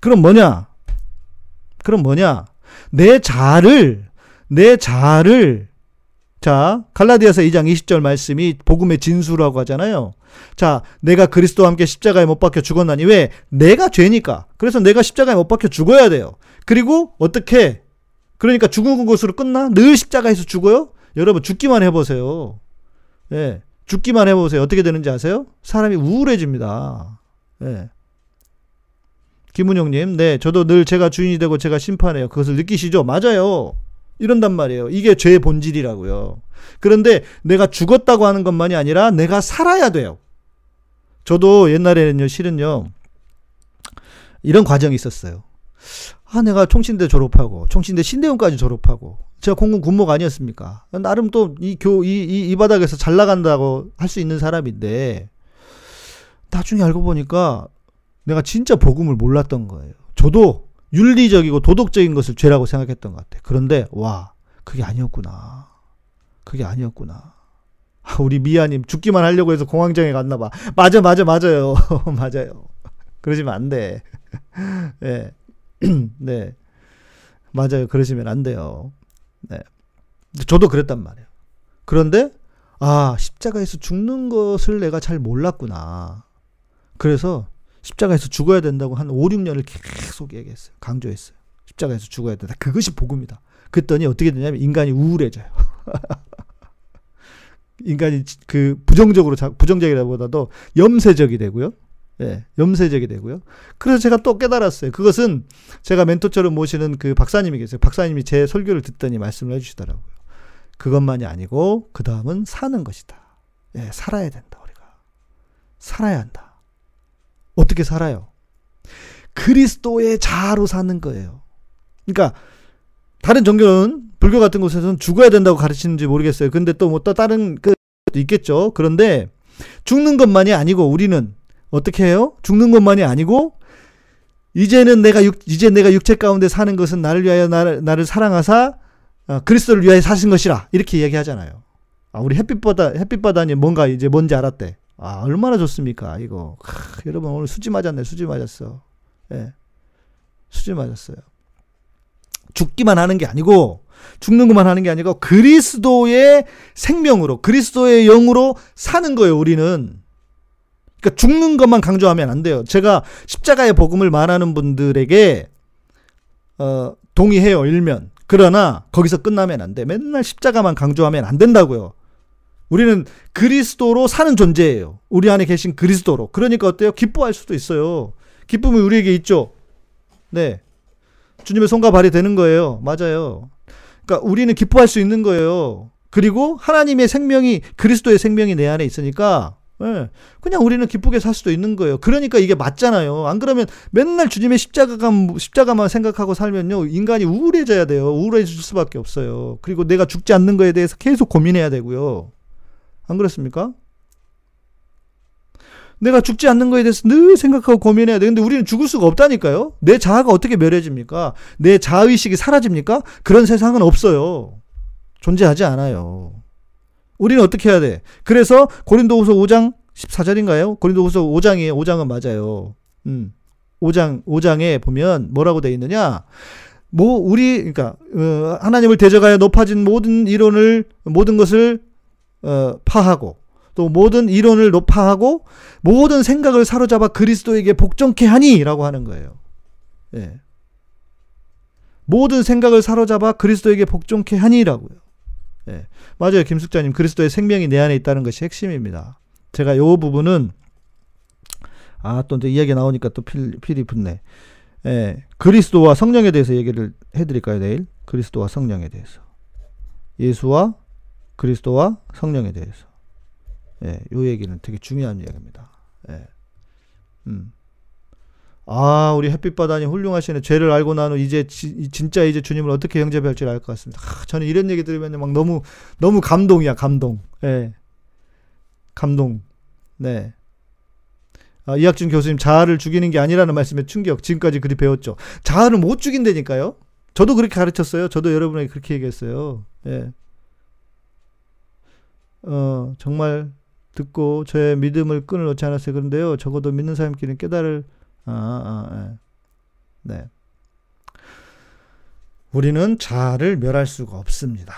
[0.00, 0.66] 그럼 뭐냐?
[1.84, 2.46] 그럼 뭐냐?
[2.90, 4.06] 내 자아를,
[4.48, 5.67] 내 자아를,
[6.40, 10.12] 자, 갈라디아서 2장 20절 말씀이 복음의 진수라고 하잖아요.
[10.54, 13.30] 자, 내가 그리스도와 함께 십자가에 못 박혀 죽었나니 왜?
[13.48, 14.46] 내가 죄니까.
[14.56, 16.34] 그래서 내가 십자가에 못 박혀 죽어야 돼요.
[16.64, 17.82] 그리고 어떻게?
[18.36, 19.68] 그러니까 죽은 것으로 끝나?
[19.68, 20.90] 늘 십자가에서 죽어요?
[21.16, 22.60] 여러분 죽기만 해 보세요.
[23.32, 24.62] 예, 죽기만 해 보세요.
[24.62, 25.46] 어떻게 되는지 아세요?
[25.62, 27.20] 사람이 우울해집니다.
[27.62, 27.88] 예.
[29.54, 32.28] 김은영 님, 네, 저도 늘 제가 주인이 되고 제가 심판해요.
[32.28, 33.02] 그것을 느끼시죠?
[33.02, 33.74] 맞아요.
[34.18, 34.90] 이런단 말이에요.
[34.90, 36.40] 이게 죄의 본질이라고요.
[36.80, 40.18] 그런데 내가 죽었다고 하는 것만이 아니라 내가 살아야 돼요.
[41.24, 42.88] 저도 옛날에는요, 실은요,
[44.42, 45.42] 이런 과정이 있었어요.
[46.24, 50.84] 아, 내가 총신대 졸업하고, 총신대 신대원까지 졸업하고, 제가 공군 군목 아니었습니까?
[51.00, 55.28] 나름 또 이 교, 이, 이, 이 바닥에서 잘 나간다고 할 수 있는 사람인데,
[56.50, 57.68] 나중에 알고 보니까
[58.24, 59.92] 내가 진짜 복음을 몰랐던 거예요.
[60.14, 63.40] 저도 윤리적이고 도덕적인 것을 죄라고 생각했던 것 같아요.
[63.44, 64.32] 그런데, 와,
[64.64, 65.68] 그게 아니었구나.
[66.44, 67.34] 그게 아니었구나.
[68.20, 70.50] 우리 미아님 죽기만 하려고 해서 공황장애 갔나 봐.
[70.76, 71.74] 맞아, 맞아, 맞아요.
[72.16, 72.66] 맞아요.
[73.20, 74.02] 그러시면 안 돼.
[75.00, 75.30] 네.
[76.18, 76.54] 네.
[77.52, 77.86] 맞아요.
[77.86, 78.92] 그러시면 안 돼요.
[79.40, 79.58] 네.
[80.46, 81.26] 저도 그랬단 말이에요.
[81.84, 82.32] 그런데,
[82.80, 86.24] 아, 십자가에서 죽는 것을 내가 잘 몰랐구나.
[86.96, 87.46] 그래서
[87.88, 90.74] 십자가에서 죽어야 된다고 한 5, 6년을 계속 얘기했어요.
[90.80, 91.36] 강조했어요.
[91.66, 92.54] 십자가에서 죽어야 된다.
[92.58, 93.40] 그것이 복음이다.
[93.70, 95.46] 그랬더니 어떻게 되냐면 인간이 우울해져요.
[97.84, 101.72] 인간이 그 부정적으로 부정적이라보다도 염세적이 되고요.
[102.20, 103.40] 예, 염세적이 되고요.
[103.78, 104.90] 그래서 제가 또 깨달았어요.
[104.90, 105.46] 그것은
[105.82, 107.78] 제가 멘토처럼 모시는 그 박사님이 계세요.
[107.78, 110.02] 박사님이 제 설교를 듣더니 말씀을 해주시더라고요.
[110.78, 113.16] 그것만이 아니고 그 다음은 사는 것이다.
[113.76, 114.80] 예, 살아야 된다 우리가
[115.78, 116.47] 살아야 한다.
[117.58, 118.28] 어떻게 살아요?
[119.34, 121.42] 그리스도의 자아로 사는 거예요.
[122.06, 122.38] 그러니까
[123.20, 126.50] 다른 종교는 불교 같은 곳에서는 죽어야 된다고 가르치는지 모르겠어요.
[126.50, 127.74] 근데 또 뭐 또 다른 그
[128.14, 128.70] 있겠죠.
[128.74, 129.28] 그런데
[129.84, 131.34] 죽는 것만이 아니고 우리는
[131.70, 132.36] 어떻게 해요?
[132.42, 133.54] 죽는 것만이 아니고
[134.54, 138.74] 이제는 내가 육, 이제 내가 육체 가운데 사는 것은 나를 위하여 나를, 나를 사랑하사
[139.26, 141.62] 어, 그리스도를 위하여 사신 것이라 이렇게 얘기하잖아요.
[142.12, 144.77] 아, 우리 햇빛바다 햇빛바다니 뭔가 이제 뭔지 알았대.
[144.98, 146.56] 아 얼마나 좋습니까 이거.
[146.62, 148.82] 하, 여러분 오늘 수지 맞았네 수지 맞았어.
[149.32, 149.52] 예,
[150.50, 151.16] 수지 맞았어요.
[152.54, 153.84] 죽기만 하는 게 아니고
[154.20, 160.00] 죽는 것만 하는 게 아니고 그리스도의 생명으로 그리스도의 영으로 사는 거예요 우리는
[161.00, 165.48] 그러니까 죽는 것만 강조하면 안 돼요 제가 십자가의 복음을 말하는 분들에게
[166.58, 171.92] 어, 동의해요 일면 그러나 거기서 끝나면 안 돼 맨날 십자가만 강조하면 안 된다고요
[172.68, 178.12] 우리는 그리스도로 사는 존재예요 우리 안에 계신 그리스도로 그러니까 어때요 기뻐할 수도 있어요
[178.46, 179.52] 기쁨이 우리에게 있죠
[180.30, 180.60] 네
[181.44, 182.80] 주님의 손과 발이 되는 거예요.
[182.84, 183.50] 맞아요.
[184.04, 185.90] 그러니까 우리는 기뻐할 수 있는 거예요.
[186.10, 191.76] 그리고 하나님의 생명이 그리스도의 생명이 내 안에 있으니까 예, 그냥 우리는 기쁘게 살 수도 있는
[191.76, 191.98] 거예요.
[191.98, 193.26] 그러니까 이게 맞잖아요.
[193.26, 198.12] 안 그러면 맨날 주님의 십자가가 십자가만 생각하고 살면요 인간이 우울해져야 돼요.
[198.12, 199.58] 우울해질 수밖에 없어요.
[199.62, 202.32] 그리고 내가 죽지 않는 거에 대해서 계속 고민해야 되고요.
[203.08, 203.72] 안 그렇습니까?
[206.00, 208.26] 내가 죽지 않는 거에 대해서 늘 생각하고 고민해야 돼.
[208.26, 209.72] 근데 우리는 죽을 수가 없다니까요.
[209.80, 211.34] 내 자아가 어떻게 멸해집니까?
[211.56, 213.02] 내 자의식이 사라집니까?
[213.24, 214.60] 그런 세상은 없어요.
[215.20, 216.34] 존재하지 않아요.
[217.18, 218.02] 우리는 어떻게 해야 돼?
[218.22, 220.78] 그래서 고린도후서 5장 14절인가요?
[220.78, 221.76] 고린도후서 5장이에요.
[221.76, 222.76] 5장은 맞아요.
[223.06, 223.32] 음.
[223.80, 226.24] 5장 5장에 보면 뭐라고 돼 있느냐?
[226.90, 231.80] 뭐 우리 그러니까 어, 하나님을 대적하여 높아진 모든 이론을 모든 것을
[232.42, 233.38] 어, 파하고
[233.74, 235.44] 또 모든 이론을 높아하고
[235.82, 239.38] 모든 생각을 사로잡아 그리스도에게 복종케 하니라고 하는 거예요.
[240.14, 240.40] 예.
[242.04, 244.98] 모든 생각을 사로잡아 그리스도에게 복종케 하니라고요.
[245.68, 245.86] 예.
[246.16, 246.42] 맞아요.
[246.42, 246.92] 김숙자님.
[246.92, 249.20] 그리스도의 생명이 내 안에 있다는 것이 핵심입니다.
[249.52, 250.50] 제가 요 부분은
[252.00, 254.20] 아, 또 이제 이야기 나오니까 또 필, 필이 붙네.
[254.86, 255.24] 예.
[255.36, 257.86] 그리스도와 성령에 대해서 얘기를 해 드릴까요, 내일?
[258.06, 259.20] 그리스도와 성령에 대해서.
[260.18, 260.74] 예수와
[261.38, 262.86] 그리스도와 성령에 대해서.
[263.84, 265.70] 예, 요 얘기는 되게 중요한 이야기입니다.
[266.10, 266.26] 예.
[267.28, 267.52] 음.
[268.66, 270.42] 아, 우리 햇빛바다니 훌륭하시네.
[270.42, 274.02] 죄를 알고 난 후 이제 지, 진짜 이제 주님을 어떻게 영접할지 알것 같습니다.
[274.02, 275.62] 아, 저는 이런 얘기 들으면 막 너무
[275.98, 277.20] 너무 감동이야, 감동.
[277.44, 277.72] 예.
[278.94, 279.40] 감동.
[279.96, 280.34] 네.
[281.66, 284.22] 아, 이학준 교수님 자아를 죽이는 게 아니라는 말씀에 충격.
[284.22, 285.16] 지금까지 그리 배웠죠.
[285.44, 286.74] 자아를 못 죽인다니까요.
[287.14, 288.08] 저도 그렇게 가르쳤어요.
[288.08, 289.64] 저도 여러분에게 그렇게 얘기했어요.
[289.86, 290.12] 예.
[292.42, 293.52] 어, 정말
[293.92, 295.94] 듣고 저의 믿음을 끈을 놓지 않았어요.
[295.94, 297.84] 그런데요, 적어도 믿는 사람끼리는 깨달을,
[298.24, 299.18] 아, 아, 예.
[300.02, 300.24] 네.
[302.52, 304.74] 우리는 자아를 멸할 수가 없습니다.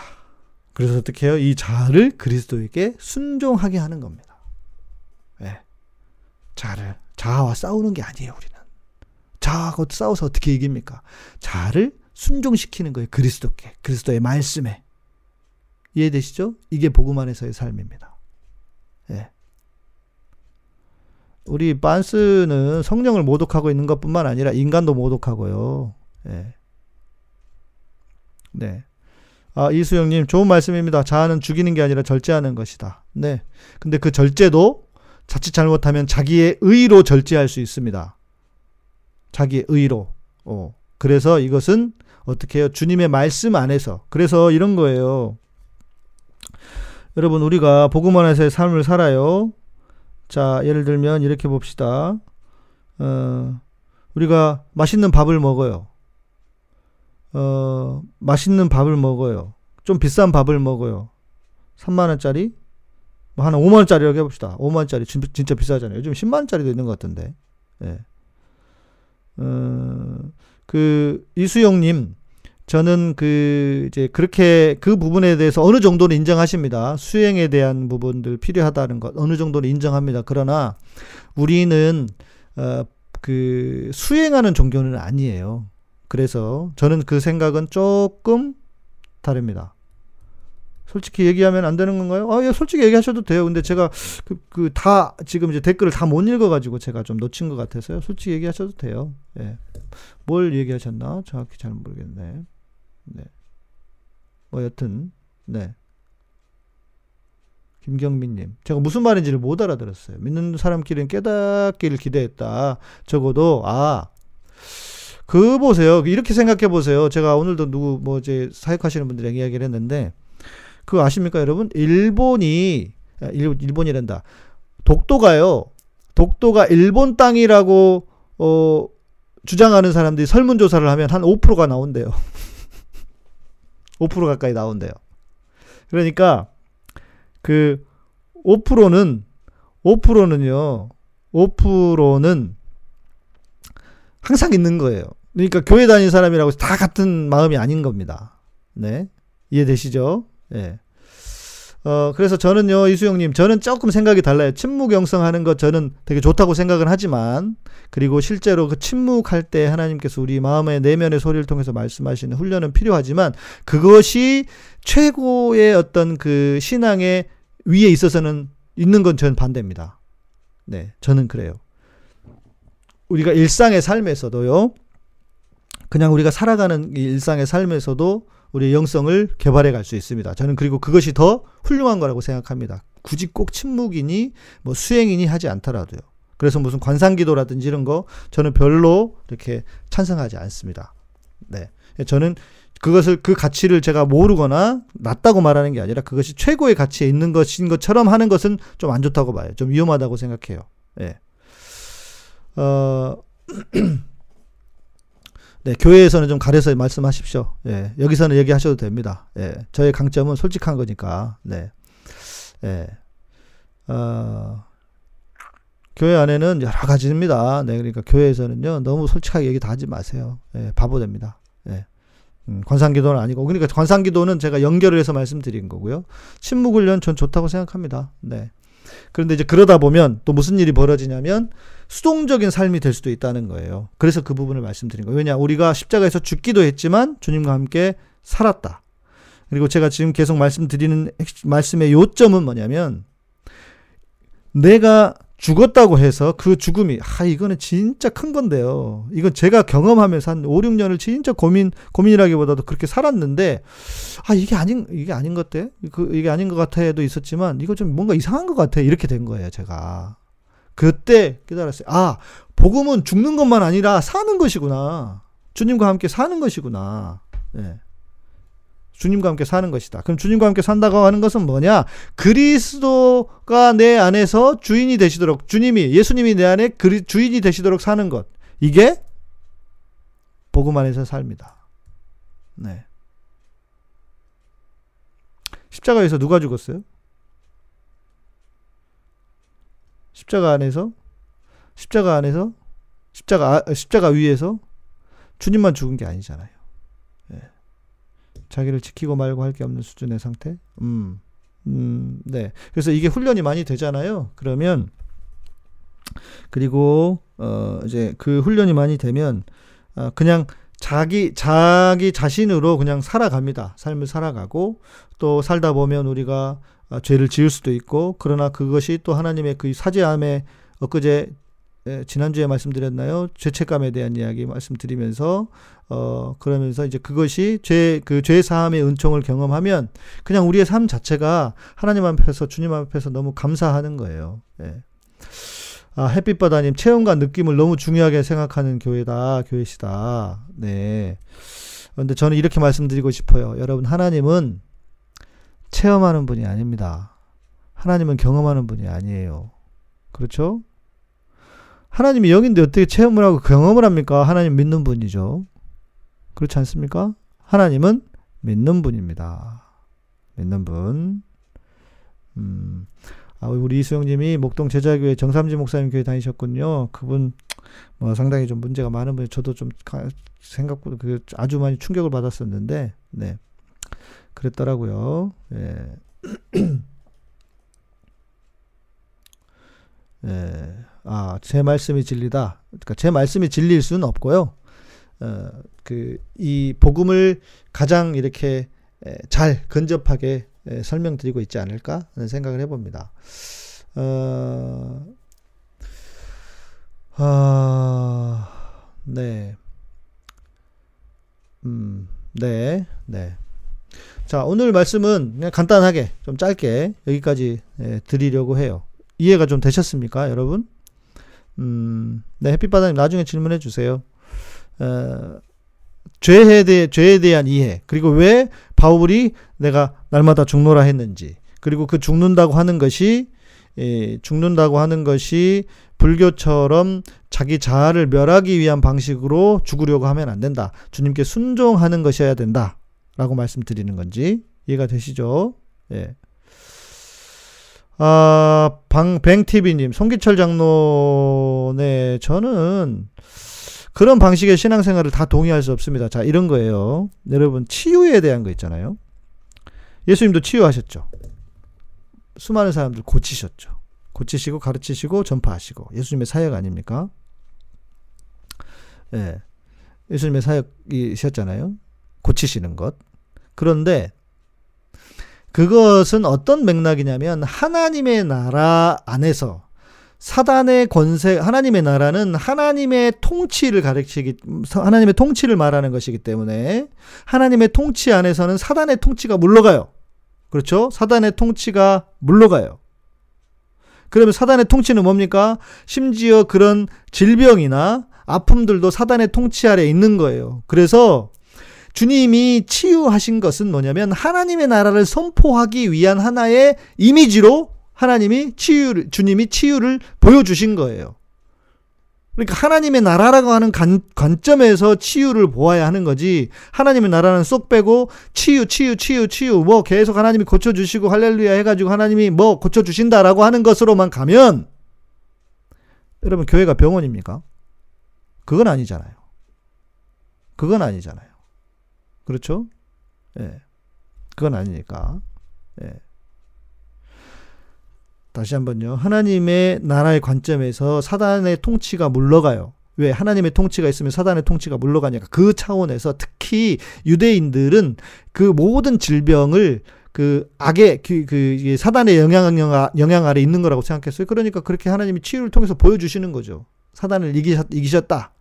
[0.73, 1.37] 그래서 어떻게 해요?
[1.37, 4.37] 이 자아를 그리스도에게 순종하게 하는 겁니다.
[5.43, 5.61] 예.
[6.55, 8.59] 자아를, 자아와 싸우는 게 아니에요, 우리는.
[9.41, 11.03] 자아하고 싸워서 어떻게 이깁니까?
[11.41, 13.75] 자아를 순종시키는 거예요, 그리스도께.
[13.83, 14.83] 그리스도의 말씀에.
[15.95, 16.55] 이해되시죠?
[16.71, 18.17] 이게 복음 안에서의 삶입니다.
[19.11, 19.31] 예.
[21.45, 25.95] 우리 빤스는 성령을 모독하고 있는 것뿐만 아니라 인간도 모독하고요.
[26.29, 26.55] 예.
[28.53, 28.85] 네.
[29.55, 31.03] 아, 이수영님, 좋은 말씀입니다.
[31.03, 33.05] 자아는 죽이는 게 아니라 절제하는 것이다.
[33.13, 33.43] 네.
[33.81, 34.87] 근데 그 절제도
[35.27, 38.17] 자칫 잘못하면 자기의 의로 절제할 수 있습니다.
[39.33, 40.13] 자기의 의로.
[40.45, 40.75] 어.
[40.99, 41.93] 그래서 이것은
[42.25, 42.69] 어떻게 해요?
[42.69, 44.05] 주님의 말씀 안에서.
[44.09, 45.39] 그래서 이런 거예요.
[47.21, 49.53] 여러분, 우리가 복음 안에서의 삶을 살아요.
[50.27, 52.19] 자, 예를 들면 이렇게 봅시다.
[52.99, 53.61] 어,
[54.15, 55.89] 우리가 맛있는 밥을 먹어요.
[57.35, 59.53] 어, 맛있는 밥을 먹어요.
[59.85, 61.11] 좀 비싼 밥을 먹어요.
[61.77, 62.55] 3만원짜리?
[63.35, 64.57] 뭐 하나 5만원짜리라고 해봅시다.
[64.57, 65.07] 5만원짜리.
[65.35, 65.99] 진짜 비싸잖아요.
[65.99, 67.35] 요즘 10만원짜리도 있는 것 같은데.
[67.85, 67.99] 예.
[69.37, 70.19] 어,
[70.65, 72.15] 그, 이수영님,
[72.71, 76.97] 저는 그 이제 그렇게 그 부분에 대해서 어느 정도는 인정하십니다.
[76.97, 80.23] 수행에 대한 부분들 필요하다는 것 어느 정도는 인정합니다.
[80.23, 80.77] 그러나
[81.35, 82.07] 우리는
[82.57, 82.85] 어
[83.21, 85.67] 그 수행하는 종교는 아니에요.
[86.09, 88.55] 그래서 저는 그 생각은 조금
[89.21, 89.75] 다릅니다.
[90.87, 92.33] 솔직히 얘기하면 안 되는 건가요?
[92.33, 93.45] 아, 예, 솔직히 얘기하셔도 돼요.
[93.45, 93.91] 근데 제가
[94.25, 98.01] 그, 그, 다, 지금 이제 댓글을 다 못 읽어가지고 제가 좀 놓친 것 같아서요.
[98.01, 99.15] 솔직히 얘기하셔도 돼요.
[99.39, 99.57] 예.
[100.25, 101.23] 뭘 얘기하셨나?
[101.27, 102.43] 정확히 잘 모르겠네.
[103.11, 103.25] 네.
[104.51, 105.13] 뭐 여튼
[105.45, 105.75] 네.
[107.83, 110.19] 김경민님, 제가 무슨 말인지를 못 알아들었어요.
[110.21, 112.77] 믿는 사람끼리는 깨닫기를 기대했다.
[113.07, 114.09] 적어도 아,
[115.27, 116.01] 그 보세요.
[116.07, 117.09] 이렇게 생각해 보세요.
[117.09, 120.13] 제가 오늘도 누구 뭐 이제 사역하시는 분들이랑 이야기를 했는데
[120.85, 121.71] 그거 아십니까, 여러분?
[121.75, 124.23] 일본이 아, 일, 일본이란다.
[124.85, 125.67] 독도가요.
[126.15, 128.07] 독도가 일본 땅이라고
[128.39, 128.89] 어
[129.47, 132.13] 주장하는 사람들이 설문조사를 하면 한 5%가 나온대요.
[134.01, 134.91] 5% 가까이 나온대요.
[135.89, 136.49] 그러니까
[137.43, 137.85] 그
[138.45, 139.25] 5%는
[139.85, 140.89] 5%는요.
[141.33, 142.57] 5%는
[144.21, 145.05] 항상 있는 거예요.
[145.33, 148.39] 그러니까 교회 다니는 사람이라고 다 같은 마음이 아닌 겁니다.
[148.73, 149.09] 네.
[149.51, 150.27] 이해되시죠?
[150.55, 150.57] 예.
[150.57, 150.79] 네.
[151.83, 154.53] 어, 그래서 저는요, 이수영님, 저는 조금 생각이 달라요.
[154.53, 157.57] 침묵 영성하는 것 저는 되게 좋다고 생각은 하지만,
[157.89, 163.33] 그리고 실제로 그 침묵할 때 하나님께서 우리 마음의 내면의 소리를 통해서 말씀하시는 훈련은 필요하지만,
[163.65, 164.45] 그것이
[164.85, 167.29] 최고의 어떤 그 신앙의
[167.65, 170.01] 위에 있어서는 있는 건 저는 반대입니다.
[170.67, 171.55] 네, 저는 그래요.
[173.09, 174.75] 우리가 일상의 삶에서도요,
[175.89, 180.35] 그냥 우리가 살아가는 일상의 삶에서도 우리의 영성을 개발해 갈 수 있습니다.
[180.35, 182.85] 저는 그리고 그것이 더 훌륭한 거라고 생각합니다.
[183.03, 184.33] 굳이 꼭 침묵이니
[184.63, 186.01] 뭐 수행이니 하지 않더라도요.
[186.37, 190.95] 그래서 무슨 관상기도라든지 이런 거 저는 별로 이렇게 찬성하지 않습니다.
[191.49, 191.71] 네.
[192.07, 192.35] 저는
[192.81, 198.09] 그것을 그 가치를 제가 모르거나 낮다고 말하는 게 아니라 그것이 최고의 가치에 있는 것인 것처럼
[198.09, 199.51] 하는 것은 좀 안 좋다고 봐요.
[199.57, 200.63] 좀 위험하다고 생각해요.
[201.01, 201.19] 예.
[202.57, 203.17] 어
[205.71, 207.55] 네, 교회에서는 좀 가려서 말씀하십시오.
[207.69, 209.31] 예, 여기서는 얘기하셔도 됩니다.
[209.39, 211.39] 예, 저의 강점은 솔직한 거니까.
[211.43, 211.71] 네,
[212.65, 212.89] 예,
[213.87, 214.65] 어,
[215.95, 217.63] 교회 안에는 여러 가지입니다.
[217.63, 220.41] 네, 그러니까 교회에서는요 너무 솔직하게 얘기 다 하지 마세요.
[220.57, 221.39] 예, 바보 됩니다.
[221.69, 221.87] 예.
[222.49, 226.03] 음, 관상기도는 아니고 그러니까 관상기도는 제가 연결을 해서 말씀드린 거고요.
[226.41, 228.11] 침묵훈련 전 좋다고 생각합니다.
[228.19, 228.51] 네.
[229.13, 231.51] 그런데 이제 그러다 보면 또 무슨 일이 벌어지냐면
[231.91, 233.89] 수동적인 삶이 될 수도 있다는 거예요.
[233.99, 235.19] 그래서 그 부분을 말씀드린 거예요.
[235.19, 238.83] 왜냐, 우리가 십자가에서 죽기도 했지만 주님과 함께 살았다.
[239.51, 241.11] 그리고 제가 지금 계속 말씀드리는
[241.45, 243.05] 말씀의 요점은 뭐냐면
[244.53, 249.09] 내가 죽었다고 해서 그 죽음이 아 이거는 진짜 큰 건데요.
[249.13, 253.63] 이건 제가 경험하면서 한 5, 6년을 진짜 고민 고민이라기보다도 그렇게 살았는데
[254.29, 255.67] 아 이게 아닌 이게 아닌 것 같아.
[255.91, 258.81] 그 이게 아닌 것 같아도 있었지만 이거 좀 뭔가 이상한 것 같아.
[258.81, 260.20] 이렇게 된 거예요, 제가.
[260.81, 261.87] 그때 깨달았어요.
[261.91, 262.17] 아,
[262.57, 265.21] 복음은 죽는 것만 아니라 사는 것이구나.
[265.53, 267.21] 주님과 함께 사는 것이구나.
[267.59, 267.81] 예.
[268.93, 270.01] 주님과 함께 사는 것이다.
[270.01, 271.85] 그럼 주님과 함께 산다고 하는 것은 뭐냐?
[272.15, 278.27] 그리스도가 내 안에서 주인이 되시도록 주님이 예수님이 내 안에 그리, 주인이 되시도록 사는 것.
[278.59, 279.03] 이게
[280.51, 281.57] 복음 안에서 삶이다.
[282.55, 282.87] 네.
[285.69, 286.81] 십자가에서 누가 죽었어요?
[290.21, 290.93] 십자가 안에서
[291.75, 292.53] 십자가 안에서
[293.13, 294.59] 십자가 아, 십자가 위에서
[295.39, 296.49] 주님만 죽은 게 아니잖아요.
[297.33, 297.41] 예.
[298.51, 300.59] 자기를 지키고 말고 할 게 없는 수준의 상태.
[300.83, 301.21] 음,
[301.67, 302.53] 음, 네.
[302.73, 304.31] 그래서 이게 훈련이 많이 되잖아요.
[304.35, 304.91] 그러면
[306.51, 309.43] 그리고 어 이제 그 훈련이 많이 되면
[309.95, 313.75] 어, 그냥 자기 자기 자신으로 그냥 살아갑니다.
[313.79, 314.83] 삶을 살아가고
[315.19, 316.61] 또 살다 보면 우리가 아,
[317.03, 320.45] 죄를 지을 수도 있고 그러나 그것이 또 하나님의 그 사죄함에
[320.81, 321.31] 엊그제
[322.07, 323.29] 지난주에 말씀드렸나요?
[323.37, 325.49] 죄책감에 대한 이야기 말씀드리면서
[325.89, 329.89] 어 그러면서 이제 그것이 죄 그 죄 사함의 은총을 경험하면
[330.25, 334.43] 그냥 우리의 삶 자체가 하나님 앞에서 주님 앞에서 너무 감사하는 거예요.
[334.63, 334.83] 예.
[335.97, 340.47] 아, 햇빛바다님, 체험과 느낌을 너무 중요하게 생각하는 교회다, 교회시다.
[340.57, 341.19] 네.
[341.95, 343.57] 그런데 저는 이렇게 말씀드리고 싶어요.
[343.59, 344.61] 여러분, 하나님은
[345.71, 347.17] 체험하는 분이 아닙니다.
[347.75, 349.51] 하나님은 경험하는 분이 아니에요.
[350.13, 350.63] 그렇죠?
[351.89, 354.23] 하나님이 여긴데 어떻게 체험을 하고 경험을 합니까?
[354.23, 355.47] 하나님 믿는 분이죠.
[356.35, 357.15] 그렇지 않습니까?
[357.39, 358.03] 하나님은
[358.41, 359.65] 믿는 분입니다.
[360.37, 361.23] 믿는 분.
[362.37, 362.87] 음,
[363.41, 366.89] 아, 우리 이수영님이 목동 제자교회 정삼지 목사님 교회 다니셨군요.
[366.93, 367.33] 그분
[367.99, 369.69] 뭐 상당히 좀 문제가 많은 분, 저도 좀
[370.41, 373.39] 생각보다 그 아주 많이 충격을 받았었는데, 네,
[374.41, 375.33] 그랬더라고요.
[375.55, 375.77] 예.
[380.25, 380.75] 예.
[381.05, 382.63] 아, 제 말씀이 진리다.
[382.71, 384.55] 그러니까 제 말씀이 진리일 수는 없고요.
[385.21, 385.51] 어,
[385.83, 387.41] 그, 이 복음을
[387.73, 388.69] 가장 이렇게
[389.29, 390.47] 잘 근접하게
[390.83, 393.13] 설명드리고 있지 않을까 하는 생각을 해봅니다.
[393.97, 395.07] 어,
[397.17, 399.57] 아, 네.
[401.67, 403.37] 음, 네, 네.
[404.31, 407.63] 자, 오늘 말씀은 그냥 간단하게, 좀 짧게 여기까지
[408.07, 408.85] 드리려고 해요.
[409.19, 410.69] 이해가 좀 되셨습니까, 여러분?
[411.59, 414.05] 음, 네, 햇빛바다님 나중에 질문해 주세요.
[414.79, 415.41] 어,
[416.21, 422.53] 죄에 대해, 죄에 대한 이해, 그리고 왜 바울이 내가 날마다 죽노라 했는지, 그리고 그 죽는다고
[422.53, 423.31] 하는 것이,
[423.79, 425.65] 예, 죽는다고 하는 것이
[425.99, 430.71] 불교처럼 자기 자아를 멸하기 위한 방식으로 죽으려고 하면 안 된다.
[430.93, 432.77] 주님께 순종하는 것이어야 된다.
[433.21, 435.55] 라고 말씀드리는 건지 이해가 되시죠?
[435.93, 436.17] 예.
[437.99, 443.11] 아, 방, 뱅TV님, 송기철 장로, 네, 저는
[443.93, 446.09] 그런 방식의 신앙생활을 다 동의할 수 없습니다.
[446.09, 447.11] 자, 이런 거예요.
[447.31, 448.97] 여러분, 치유에 대한 거 있잖아요.
[450.09, 451.11] 예수님도 치유하셨죠.
[452.39, 453.81] 수많은 사람들 고치셨죠.
[454.15, 457.11] 고치시고 가르치시고 전파하시고 예수님의 사역 아닙니까?
[459.13, 459.43] 예.
[460.11, 461.75] 예수님의 사역이셨잖아요.
[462.23, 462.97] 고치시는 것.
[463.61, 464.11] 그런데
[465.53, 469.65] 그것은 어떤 맥락이냐면 하나님의 나라 안에서
[470.19, 474.37] 사단의 권세, 하나님의 나라는 하나님의 통치를 가르치기,
[474.71, 476.89] 하나님의 통치를 말하는 것이기 때문에
[477.27, 479.89] 하나님의 통치 안에서는 사단의 통치가 물러가요.
[480.49, 480.89] 그렇죠?
[480.91, 482.79] 사단의 통치가 물러가요.
[484.09, 485.59] 그러면 사단의 통치는 뭡니까?
[485.85, 490.63] 심지어 그런 질병이나 아픔들도 사단의 통치 아래 있는 거예요.
[490.67, 491.30] 그래서
[492.01, 500.77] 주님이 치유하신 것은 뭐냐면 하나님의 나라를 선포하기 위한 하나의 이미지로 하나님이 치유를, 주님이 치유를 보여주신
[500.77, 501.17] 거예요.
[502.35, 506.49] 그러니까 하나님의 나라라고 하는 관, 관점에서 치유를 보아야 하는 거지.
[506.73, 512.31] 하나님의 나라는 쏙 빼고 치유, 치유, 치유, 치유, 뭐 계속 하나님이 고쳐주시고 할렐루야 해가지고 하나님이
[512.31, 514.69] 뭐 고쳐주신다라고 하는 것으로만 가면
[516.25, 517.43] 여러분 교회가 병원입니까?
[518.47, 519.13] 그건 아니잖아요.
[520.57, 521.30] 그건 아니잖아요.
[522.31, 522.67] 그렇죠?
[523.41, 523.61] 예.
[524.37, 525.21] 그건 아니니까.
[525.83, 525.93] 예.
[528.31, 528.95] 다시 한번요.
[528.95, 532.73] 하나님의 나라의 관점에서 사단의 통치가 물러가요.
[532.97, 533.11] 왜?
[533.11, 535.27] 하나님의 통치가 있으면 사단의 통치가 물러가니까.
[535.31, 537.97] 그 차원에서 특히 유대인들은
[538.31, 539.81] 그 모든 질병을
[540.13, 542.57] 그 악의 그, 그 사단의 영향
[542.97, 544.27] 영향 아래 있는 거라고 생각했어요.
[544.27, 546.67] 그러니까 그렇게 하나님이 치유를 통해서 보여주시는 거죠.
[546.93, 548.33] 사단을 이기셨, 이기셨다.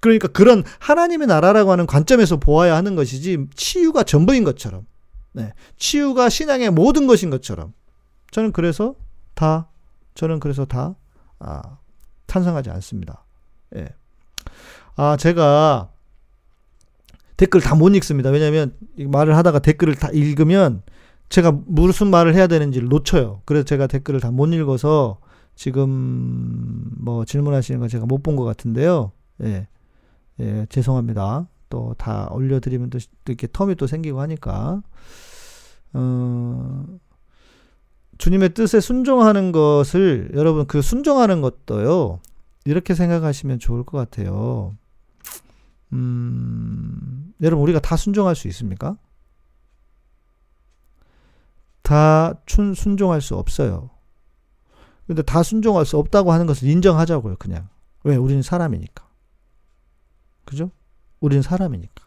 [0.00, 4.86] 그러니까 그런 하나님의 나라라고 하는 관점에서 보아야 하는 것이지 치유가 전부인 것처럼
[5.32, 5.52] 네.
[5.76, 7.72] 치유가 신앙의 모든 것인 것처럼
[8.30, 8.94] 저는 그래서
[9.34, 9.68] 다
[10.14, 10.94] 저는 그래서 다
[11.40, 11.78] 아,
[12.26, 13.24] 찬성하지 않습니다.
[13.76, 13.88] 예.
[14.96, 15.90] 아, 제가
[17.36, 18.30] 댓글 다 못 읽습니다.
[18.30, 20.82] 왜냐면 말을 하다가 댓글을 다 읽으면
[21.28, 23.42] 제가 무슨 말을 해야 되는지를 놓쳐요.
[23.44, 25.18] 그래서 제가 댓글을 다 못 읽어서
[25.54, 29.12] 지금 뭐 질문하시는 거 제가 못 본 것 같은데요.
[29.44, 29.68] 예.
[30.40, 31.48] 예, 죄송합니다.
[31.70, 34.82] 또 다 올려드리면 또 이렇게 텀이 또 생기고 하니까.
[35.92, 36.84] 어,
[38.18, 42.20] 주님의 뜻에 순종하는 것을 여러분 그 순종하는 것도요.
[42.64, 44.74] 이렇게 생각하시면 좋을 것 같아요.
[45.92, 48.96] 음, 여러분 우리가 다 순종할 수 있습니까?
[51.82, 53.88] 다 춘, 순종할 수 없어요.
[55.06, 57.68] 근데 다 순종할 수 없다고 하는 것을 인정하자고요, 그냥.
[58.04, 58.16] 왜?
[58.16, 59.07] 우리는 사람이니까.
[60.48, 60.70] 그죠?
[61.20, 62.06] 우리는 사람이니까.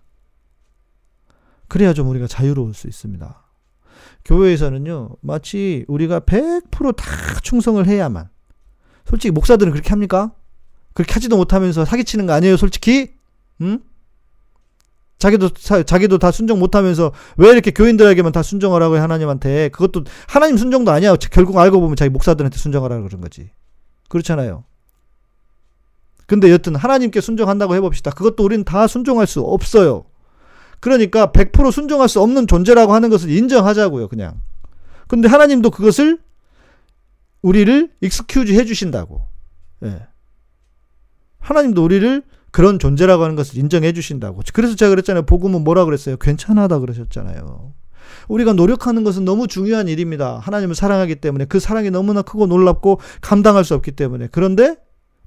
[1.68, 3.44] 그래야 좀 우리가 자유로울 수 있습니다.
[4.26, 7.06] 교회에서는요, 마치 우리가 100%다
[7.44, 8.30] 충성을 해야만.
[9.06, 10.34] 솔직히 목사들은 그렇게 합니까?
[10.94, 13.14] 그렇게 하지도 못하면서 사기치는 거 아니에요, 솔직히?
[13.62, 13.80] 응?
[15.20, 20.90] 자기도 자기도 다 순종 못하면서 왜 이렇게 교인들에게만 다 순종하라고 해 하나님한테 그것도 하나님 순종도
[20.90, 23.52] 아니야 결국 알고 보면 자기 목사들한테 순종하라고 그런 거지
[24.10, 24.64] 그렇잖아요
[26.32, 30.06] 근데 여튼 하나님께 순종한다고 해봅시다 그것도 우리는 다 순종할 수 없어요
[30.80, 34.40] 그러니까 100% 순종할 수 없는 존재라고 하는 것을 인정하자고요 그냥
[35.10, 36.20] 근데 하나님도 그것을
[37.42, 39.24] 우리를 excuse 해 주신다고
[39.84, 40.08] 예.
[41.40, 44.42] 하나님도 우리를 그런 존재라고 하는 것을 인정해 주신다고.
[44.54, 45.24] 그래서 제가 그랬잖아요.
[45.24, 46.18] 복음은 뭐라 그랬어요?
[46.18, 47.74] 괜찮아다 그러셨잖아요.
[48.28, 50.38] 우리가 노력하는 것은 너무 중요한 일입니다.
[50.40, 54.28] 하나님을 사랑하기 때문에 그 사랑이 너무나 크고 놀랍고 감당할 수 없기 때문에.
[54.32, 54.76] 그런데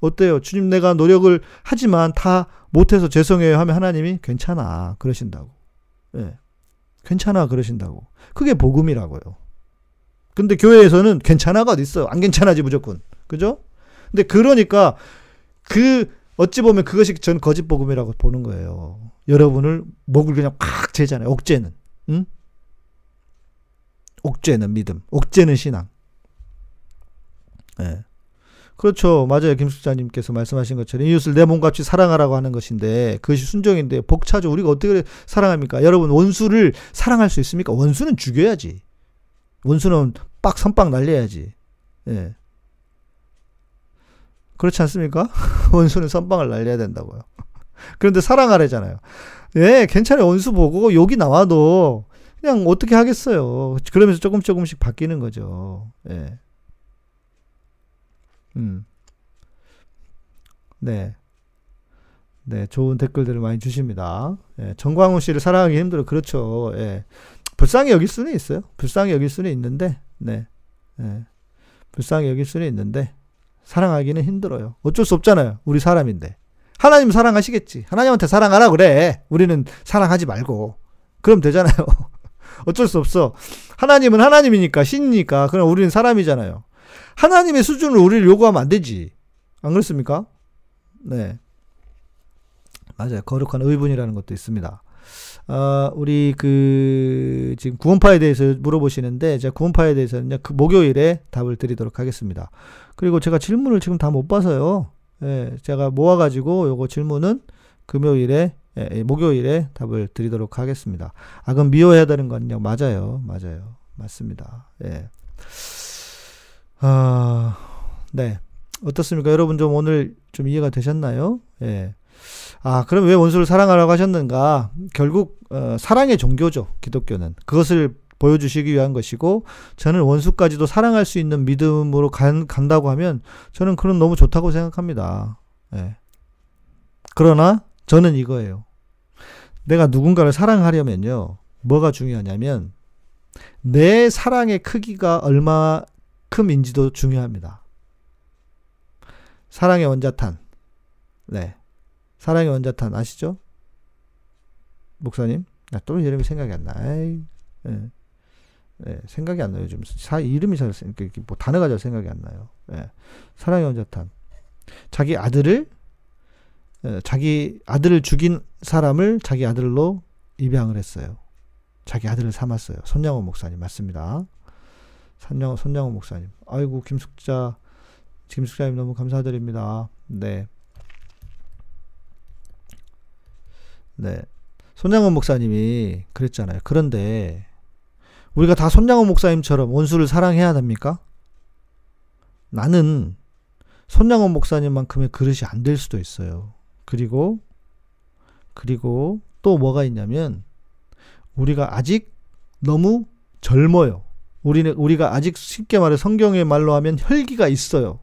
[0.06, 0.40] 어때요?
[0.40, 5.50] 주님 내가 노력을 하지만 다 못해서 죄송해요 하면 하나님이 괜찮아 그러신다고.
[6.16, 6.36] 예.
[7.04, 8.06] 괜찮아 그러신다고.
[8.34, 9.20] 그게 복음이라고요.
[10.34, 12.06] 근데 교회에서는 괜찮아가 어디 있어요?
[12.06, 13.00] 안 괜찮아지 무조건.
[13.26, 13.62] 그죠?
[14.10, 14.96] 근데 그러니까
[15.62, 19.12] 그 어찌 보면 그것이 전 거짓 복음이라고 보는 거예요.
[19.28, 21.28] 여러분을 목을 그냥 팍 재잖아요.
[21.30, 21.72] 옥죄는.
[22.10, 22.26] 응?
[24.22, 25.02] 옥죄는 믿음.
[25.10, 25.88] 옥죄는 신앙.
[27.80, 28.04] 예.
[28.74, 28.76] 네.
[28.76, 29.26] 그렇죠.
[29.28, 29.54] 맞아요.
[29.54, 34.50] 김숙자님께서 말씀하신 것처럼 이웃을 내 몸같이 사랑하라고 하는 것인데 그것이 순종인데 복차죠.
[34.50, 35.82] 우리가 어떻게 사랑합니까?
[35.84, 37.72] 여러분 원수를 사랑할 수 있습니까?
[37.72, 38.80] 원수는 죽여야지.
[39.64, 41.52] 원수는 빡 선빵 날려야지.
[42.08, 42.34] 예.
[44.56, 45.28] 그렇지 않습니까?
[45.72, 47.20] 원수는 선방을 날려야 된다고요.
[47.98, 48.98] 그런데 사랑하래잖아요.
[49.56, 50.26] 예, 괜찮아요.
[50.26, 52.06] 원수 보고 욕이 나와도
[52.40, 53.76] 그냥 어떻게 하겠어요.
[53.92, 55.90] 그러면서 조금 조금씩 바뀌는 거죠.
[56.10, 56.38] 예.
[58.56, 58.84] 음.
[60.78, 61.14] 네.
[62.44, 64.36] 네, 좋은 댓글들을 많이 주십니다.
[64.60, 66.04] 예, 정광훈 씨를 사랑하기 힘들어.
[66.04, 66.72] 그렇죠.
[66.76, 67.04] 예.
[67.56, 68.62] 불쌍히 여길 수는 있어요.
[68.76, 70.46] 불쌍히 여길 수는 있는데, 네.
[71.00, 71.24] 예.
[71.90, 73.14] 불쌍히 여길 수는 있는데,
[73.64, 74.76] 사랑하기는 힘들어요.
[74.82, 75.60] 어쩔 수 없잖아요.
[75.64, 76.36] 우리 사람인데.
[76.78, 77.86] 하나님 사랑하시겠지.
[77.88, 79.22] 하나님한테 사랑하라 그래.
[79.30, 80.76] 우리는 사랑하지 말고.
[81.22, 81.74] 그럼 되잖아요.
[82.66, 83.34] 어쩔 수 없어.
[83.78, 85.46] 하나님은 하나님이니까, 신이니까.
[85.46, 86.64] 그럼 우리는 사람이잖아요.
[87.16, 89.12] 하나님의 수준을 우리를 요구하면 안 되지.
[89.62, 90.26] 안 그렇습니까?
[91.02, 91.38] 네.
[92.96, 93.22] 맞아요.
[93.22, 94.82] 거룩한 의분이라는 것도 있습니다.
[95.48, 102.50] 어, 우리 그 지금 구원파에 대해서 물어보시는데 제가 구원파에 대해서는 그 목요일에 답을 드리도록 하겠습니다.
[102.96, 104.90] 그리고 제가 질문을 지금 다 못 봐서요.
[105.22, 107.42] 예, 제가 모아가지고 요거 질문은
[107.86, 111.12] 금요일에 예, 예, 목요일에 답을 드리도록 하겠습니다.
[111.44, 112.58] 아 그럼 미워해야 되는 건요?
[112.60, 114.70] 맞아요, 맞아요, 맞습니다.
[114.84, 115.08] 예.
[116.80, 117.56] 아,
[118.12, 118.38] 네.
[118.84, 119.30] 어떻습니까?
[119.30, 121.40] 여러분 좀 오늘 좀 이해가 되셨나요?
[121.62, 121.94] 예.
[122.62, 124.70] 아, 그럼 왜 원수를 사랑하라고 하셨는가?
[124.94, 126.68] 결국 어, 사랑의 종교죠.
[126.80, 129.44] 기독교는 그것을 보여주시기 위한 것이고
[129.76, 133.20] 저는 원수까지도 사랑할 수 있는 믿음으로 간, 간다고 하면
[133.52, 135.38] 저는 그런 너무 좋다고 생각합니다.
[135.74, 135.96] 예.
[137.14, 138.64] 그러나 저는 이거예요.
[139.64, 141.38] 내가 누군가를 사랑하려면요.
[141.62, 142.72] 뭐가 중요하냐면
[143.62, 145.82] 내 사랑의 크기가 얼마
[146.34, 147.62] 큼인지도 중요합니다.
[149.50, 150.36] 사랑의 원자탄.
[151.26, 151.54] 네.
[152.18, 153.38] 사랑의 원자탄 아시죠?
[154.98, 155.44] 목사님?
[155.70, 156.74] 나또 이름이 생각이 안 나.
[156.84, 157.20] 예.
[158.88, 159.62] 예, 생각이 안 나요.
[159.62, 160.72] 요즘 사 이름이 잘
[161.28, 162.48] 뭐 단어가 잘 생각이 안 나요.
[162.72, 162.90] 예.
[163.36, 164.10] 사랑의 원자탄.
[164.90, 165.70] 자기 아들을
[166.84, 170.02] 예, 자기 아들을 죽인 사람을 자기 아들로
[170.38, 171.16] 입양을 했어요.
[171.84, 172.78] 자기 아들을 삼았어요.
[172.84, 174.26] 손양호 목사님 맞습니다.
[175.18, 176.30] 손양호 손양호 목사님.
[176.46, 177.56] 아이고 김숙자
[178.28, 179.88] 김숙자님 너무 감사드립니다.
[180.06, 180.46] 네.
[183.96, 184.22] 네.
[184.74, 186.60] 손양원 목사님이 그랬잖아요.
[186.64, 187.46] 그런데
[188.34, 190.98] 우리가 다 손양원 목사님처럼 원수를 사랑해야 됩니까?
[192.50, 193.16] 나는
[193.88, 196.52] 손양원 목사님만큼의 그릇이 안 될 수도 있어요.
[196.84, 197.38] 그리고
[198.54, 200.44] 그리고 또 뭐가 있냐면
[201.36, 202.12] 우리가 아직
[202.60, 203.04] 너무
[203.40, 204.03] 젊어요.
[204.44, 207.98] 우리는 우리가 아직 쉽게 말해 성경의 말로 하면 혈기가 있어요.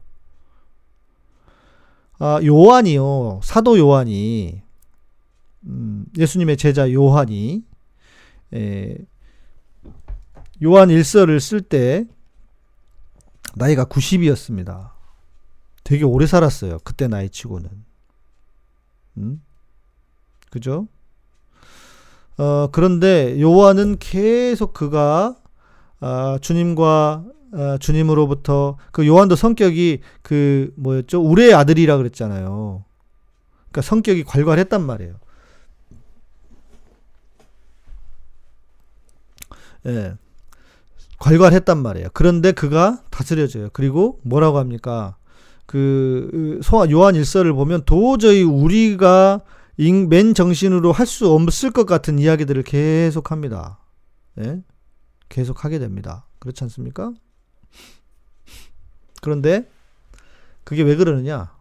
[2.18, 3.40] 아, 요한이요.
[3.42, 4.62] 사도 요한이
[5.64, 7.64] 음, 예수님의 제자 요한이
[8.54, 8.96] 에,
[10.62, 12.04] 요한 일서를 쓸 때
[13.54, 14.90] 나이가 90이었습니다.
[15.84, 16.78] 되게 오래 살았어요.
[16.84, 17.70] 그때 나이 치고는.
[19.18, 19.42] 음?
[20.50, 20.88] 그죠?
[22.36, 25.41] 어, 그런데 요한은 계속 그가
[26.02, 31.22] 어, 주님과 어, 주님으로부터 그 요한도 성격이 그 뭐였죠?
[31.22, 32.84] 우레의 아들이라 그랬잖아요.
[33.70, 35.14] 그러니까 성격이 괄괄했단 말이에요.
[39.86, 40.14] 예.
[41.18, 42.08] 괄괄했단 말이에요.
[42.12, 43.68] 그런데 그가 다스려져요.
[43.72, 45.16] 그리고 뭐라고 합니까?
[45.66, 49.42] 그 요한 일서를 보면 도저히 우리가
[50.08, 53.78] 맨 정신으로 할 수 없을 것 같은 이야기들을 계속 합니다.
[54.40, 54.60] 예?
[55.32, 56.26] 계속 하게 됩니다.
[56.40, 57.14] 그렇지 않습니까?
[59.22, 59.66] 그런데
[60.62, 61.56] 그게 왜 그러느냐?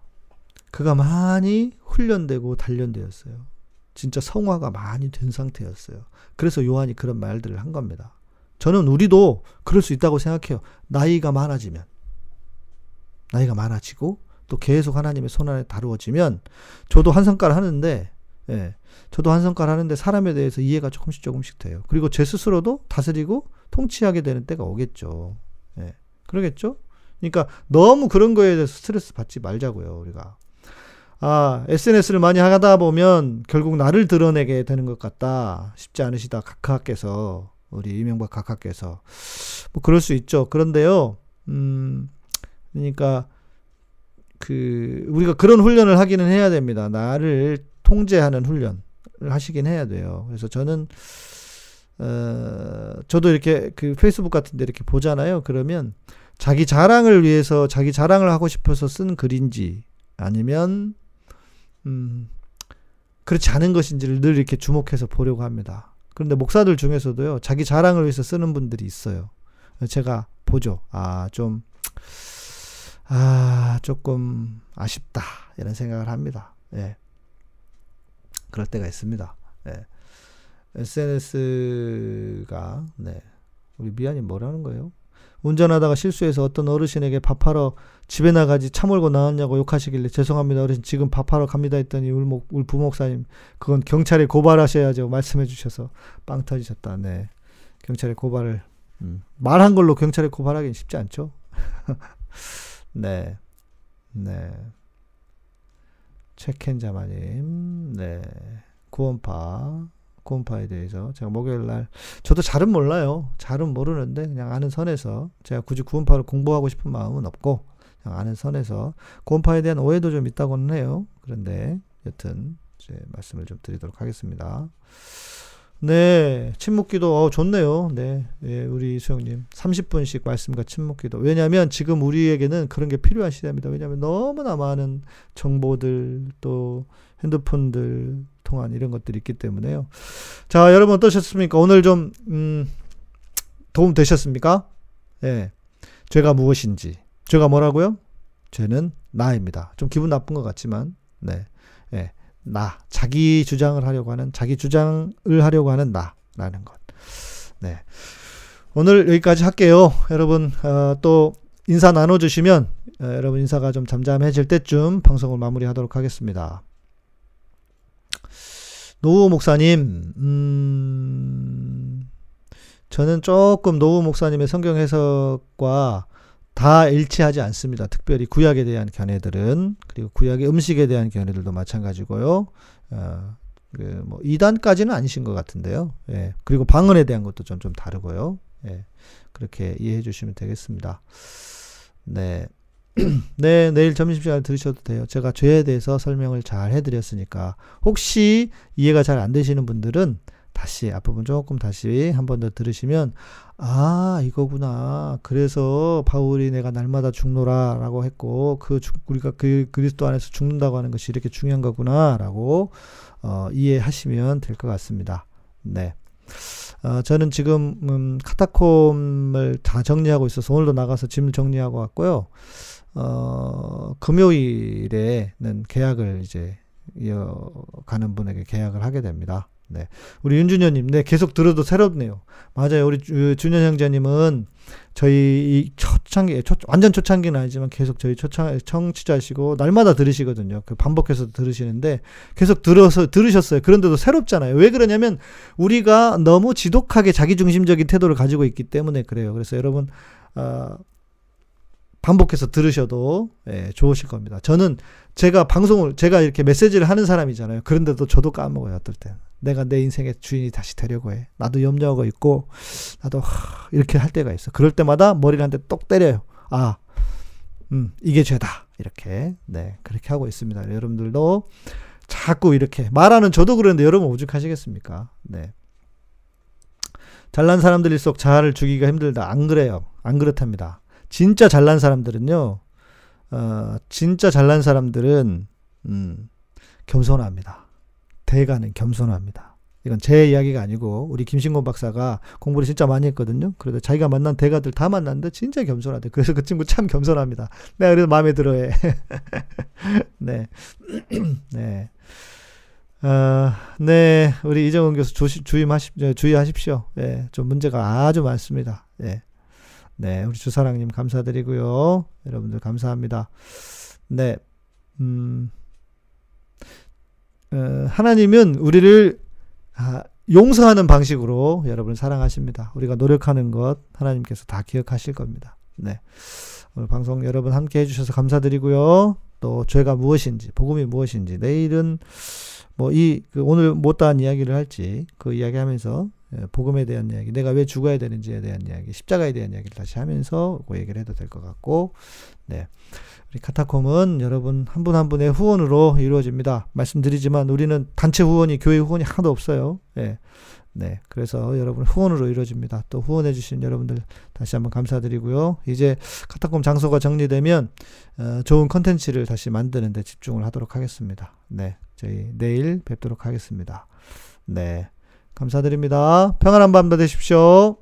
[0.72, 3.46] 그가 많이 훈련되고 단련되었어요.
[3.94, 6.04] 진짜 성화가 많이 된 상태였어요.
[6.36, 8.14] 그래서 요한이 그런 말들을 한 겁니다.
[8.60, 10.62] 저는 우리도 그럴 수 있다고 생각해요.
[10.88, 11.86] 나이가 많아지면.
[13.32, 14.20] 나이가 많아지고
[14.50, 16.42] 또 계속 하나님의 손 안에 다루어지면
[16.90, 18.12] 저도 한 성깔 하는데
[18.50, 18.76] 예.
[19.12, 21.84] 저도 한 성깔 하는데 사람에 대해서 이해가 조금씩 조금씩 돼요.
[21.88, 25.38] 그리고 제 스스로도 다스리고 통치하게 되는 때가 오겠죠.
[25.80, 25.96] 예.
[26.28, 26.78] 그러겠죠?
[27.20, 30.38] 그러니까 너무 그런 거에 대해서 스트레스 받지 말자고요, 우리가.
[31.20, 35.74] 아, SNS를 많이 하다 보면 결국 나를 드러내게 되는 것 같다.
[35.78, 36.42] 쉽지 않으시다.
[36.42, 39.02] 각하께서, 우리 이명박 각하께서.
[39.74, 40.50] 뭐 그럴 수 있죠.
[40.50, 41.18] 그런데요,
[41.48, 42.10] 음,
[42.74, 43.28] 그러니까
[44.40, 46.90] 그 우리가 그런 훈련을 하기는 해야 됩니다.
[46.90, 48.82] 나를 통제하는 훈련을
[49.30, 50.26] 하시긴 해야 돼요.
[50.28, 50.88] 그래서 저는
[52.02, 55.42] 어 저도 이렇게 그 페이스북 같은 데 이렇게 보잖아요.
[55.44, 55.94] 그러면
[56.38, 59.84] 자기 자랑을 위해서 자기 자랑을 하고 싶어서 쓴 글인지
[60.18, 60.96] 아니면
[61.86, 62.30] 음
[63.24, 65.94] 그렇지 않은 것인지를 늘 이렇게 주목해서 보려고 합니다.
[66.14, 67.40] 그런데 목사들 중에서도요.
[67.40, 69.30] 자기 자랑을 위해서 쓰는 분들이 있어요.
[69.88, 70.82] 제가 보죠.
[70.92, 71.64] 아, 좀
[73.06, 75.22] 아, 조금 아쉽다.
[75.58, 76.56] 이런 생각을 합니다.
[76.74, 76.96] 예.
[78.52, 79.36] 그럴 때가 있습니다.
[79.68, 79.86] 예.
[80.76, 82.46] SNS가,
[82.98, 83.22] 네.
[83.78, 84.92] 우리 미안이 뭐라는 거예요?
[85.44, 87.76] 운전하다가 실수해서 어떤 어르신에게 밥하러
[88.08, 93.26] 집에 나가지 차 몰고 나왔냐고 욕하시길래 죄송합니다 어르신 지금 밥하러 갑니다 했더니 울목, 울 부목사님
[93.58, 95.90] 그건 경찰에 고발하셔야죠 말씀해 주셔서
[96.28, 97.28] 빵 터지셨다 네
[97.82, 98.62] 경찰에 고발을
[99.02, 99.24] 음.
[99.38, 101.32] 말한 걸로 경찰에 고발하기는 쉽지 않죠
[102.94, 103.38] 네.
[104.14, 104.52] 네.
[106.36, 108.22] 체켄자마님, 네.
[108.90, 109.88] 구원파,
[110.24, 111.88] 구원파에 대해서 제가 목요일 날,
[112.24, 113.30] 저도 잘은 몰라요.
[113.38, 117.66] 잘은 모르는데, 그냥 아는 선에서, 제가 굳이 구원파를 공부하고 싶은 마음은 없고,
[118.04, 118.94] 그냥 아는 선에서,
[119.24, 121.06] 구원파에 대한 오해도 좀 있다고는 해요.
[121.22, 124.70] 그런데, 여튼, 제 말씀을 좀 드리도록 하겠습니다.
[125.84, 127.90] 네, 침묵기도 어, 좋네요.
[127.94, 131.18] 네, 예, 우리 수영님 30분씩 말씀과 침묵기도.
[131.18, 133.70] 왜냐하면 지금 우리에게는 그런 게 필요한 시대입니다.
[133.70, 135.02] 왜냐하면 너무나 많은
[135.34, 136.86] 정보들 또
[137.24, 139.88] 핸드폰들 통한 이런 것들이 있기 때문에요.
[140.50, 141.58] 자, 여러분 어떠셨습니까?
[141.58, 142.70] 오늘 좀 음,
[143.74, 144.70] 도움 되셨습니까?
[145.24, 145.52] 예,
[146.10, 147.00] 죄가 무엇인지.
[147.26, 147.98] 죄가 뭐라고요?
[148.52, 149.74] 죄는 나입니다.
[149.78, 151.48] 좀 기분 나쁜 것 같지만, 네,
[151.94, 152.12] 예.
[152.44, 156.80] 나, 자기 주장을 하려고 하는, 자기 주장을 하려고 하는 나라는 것.
[157.60, 157.80] 네.
[158.74, 159.94] 오늘 여기까지 할게요.
[160.10, 161.34] 여러분, 어, 또
[161.68, 162.70] 인사 나눠주시면,
[163.02, 166.64] 어, 여러분 인사가 좀 잠잠해질 때쯤 방송을 마무리하도록 하겠습니다.
[169.02, 172.10] 노우 목사님, 음,
[172.90, 176.06] 저는 조금 노우 목사님의 성경 해석과
[176.54, 177.88] 다 일치하지 않습니다.
[177.88, 182.48] 특별히 구약에 대한 견해들은 그리고 구약의 음식에 대한 견해들도 마찬가지고요.
[182.92, 183.38] 어,
[183.74, 185.94] 그뭐 2단까지는 아니신 것 같은데요.
[186.12, 186.34] 예.
[186.44, 188.38] 그리고 방언에 대한 것도 좀 좀 다르고요.
[188.68, 188.86] 예.
[189.32, 191.02] 그렇게 이해해 주시면 되겠습니다.
[192.04, 192.46] 네.
[193.38, 195.06] 네, 내일 점심시간에 들으셔도 돼요.
[195.06, 197.56] 제가 죄에 대해서 설명을 잘 해드렸으니까.
[197.84, 200.20] 혹시 이해가 잘 안 되시는 분들은
[200.62, 203.14] 다시 앞부분 조금 다시 한 번 더 들으시면
[203.58, 210.92] 아 이거구나 그래서 바울이 내가 날마다 죽노라라고 했고 그 우리가 그 그리스도 안에서 죽는다고 하는
[210.92, 212.72] 것이 이렇게 중요한 거구나라고
[213.24, 215.26] 어, 이해하시면 될 것 같습니다.
[215.64, 215.96] 네.
[216.84, 222.28] 어, 저는 지금 음, 카타콤을 다 정리하고 있어서 오늘도 나가서 짐을 정리하고 왔고요.
[222.96, 226.58] 어, 금요일에는 계약을 이제
[226.96, 229.48] 이어가는 분에게 계약을 하게 됩니다.
[229.72, 229.88] 네.
[230.24, 232.22] 우리 윤준현님, 네, 계속 들어도 새롭네요.
[232.54, 232.86] 맞아요.
[232.86, 234.46] 우리 주, 준현 형제님은
[234.94, 240.64] 저희 초창기, 초, 완전 초창기는 아니지만 계속 저희 초창, 청취자시고, 날마다 들으시거든요.
[240.66, 242.02] 그 반복해서 들으시는데,
[242.36, 243.62] 계속 들어서, 들으셨어요.
[243.62, 244.56] 그런데도 새롭잖아요.
[244.56, 245.18] 왜 그러냐면,
[245.58, 249.34] 우리가 너무 지독하게 자기중심적인 태도를 가지고 있기 때문에 그래요.
[249.34, 249.88] 그래서 여러분,
[250.36, 250.76] 어,
[252.02, 254.40] 반복해서 들으셔도 예, 좋으실 겁니다.
[254.42, 254.78] 저는
[255.16, 257.62] 제가 방송을 제가 이렇게 메시지를 하는 사람이잖아요.
[257.64, 258.76] 그런데도 저도 까먹어요.
[258.76, 261.28] 어떨 때 내가 내 인생의 주인이 다시 되려고 해.
[261.38, 262.48] 나도 염려하고 있고
[263.04, 264.52] 나도 하, 이렇게 할 때가 있어.
[264.52, 266.22] 그럴 때마다 머리를 한 대 똑 때려요.
[266.50, 266.78] 아,
[267.72, 268.68] 음, 이게 죄다.
[268.80, 270.74] 이렇게 네 그렇게 하고 있습니다.
[270.74, 271.50] 여러분들도
[272.08, 275.10] 자꾸 이렇게 말하는 저도 그러는데 여러분 오죽하시겠습니까?
[275.24, 275.54] 네.
[277.32, 279.30] 잘난 사람들일수록 자아를 주기가 힘들다.
[279.30, 279.86] 안 그래요.
[280.04, 280.81] 안 그렇답니다.
[281.12, 282.60] 진짜 잘난 사람들은요,
[283.32, 285.48] 어, 진짜 잘난 사람들은,
[285.88, 286.30] 음,
[286.86, 287.68] 겸손합니다.
[288.26, 289.58] 대가는 겸손합니다.
[289.84, 293.54] 이건 제 이야기가 아니고, 우리 김신곤 박사가 공부를 진짜 많이 했거든요.
[293.58, 296.10] 그래도 자기가 만난 대가들 다 만났는데, 진짜 겸손하대.
[296.10, 297.50] 그래서 그 친구 참 겸손합니다.
[297.78, 298.72] 내가 그래도 마음에 들어 해.
[300.18, 300.48] 네.
[301.52, 301.90] 네.
[303.02, 304.34] 어, 네.
[304.44, 306.86] 우리 이정은 교수 조시, 주의하십, 주의하십시오.
[307.00, 308.88] 예, 좀 문제가 아주 많습니다.
[309.04, 309.24] 예.
[310.02, 312.06] 네, 우리 주사랑님 감사드리고요.
[312.26, 313.30] 여러분들 감사합니다.
[314.08, 314.36] 네,
[315.00, 315.52] 음,
[317.54, 319.20] 어, 하나님은 우리를
[319.76, 322.72] 아, 용서하는 방식으로 여러분 사랑하십니다.
[322.74, 325.56] 우리가 노력하는 것 하나님께서 다 기억하실 겁니다.
[325.76, 326.00] 네.
[326.76, 329.18] 오늘 방송 여러분 함께 해주셔서 감사드리고요.
[329.40, 332.00] 또 죄가 무엇인지, 복음이 무엇인지, 내일은
[332.76, 336.12] 뭐이 그 오늘 못다한 이야기를 할지 그 이야기하면서 예,
[336.52, 340.78] 복음에 대한 이야기, 내가 왜 죽어야 되는지에 대한 이야기, 십자가에 대한 이야기를 다시 하면서 그
[340.78, 341.94] 얘기를 해도 될 것 같고,
[342.46, 342.68] 네.
[343.32, 346.68] 우리 카타콤은 여러분 한 분 한 분의 후원으로 이루어집니다.
[346.74, 349.80] 말씀드리지만 우리는 단체 후원이, 교회 후원이 하나도 없어요.
[349.96, 350.20] 네.
[350.74, 351.02] 네.
[351.10, 352.84] 그래서 여러분 후원으로 이루어집니다.
[352.90, 353.98] 또 후원해주신 여러분들
[354.34, 355.58] 다시 한번 감사드리고요.
[355.68, 355.96] 이제
[356.30, 357.70] 카타콤 장소가 정리되면,
[358.20, 361.34] 어, 좋은 컨텐츠를 다시 만드는 데 집중을 하도록 하겠습니다.
[361.50, 361.78] 네.
[361.98, 363.88] 저희 내일 뵙도록 하겠습니다.
[364.46, 364.90] 네.
[365.42, 366.36] 감사드립니다.
[366.40, 367.78] 평안한 밤 되십시오.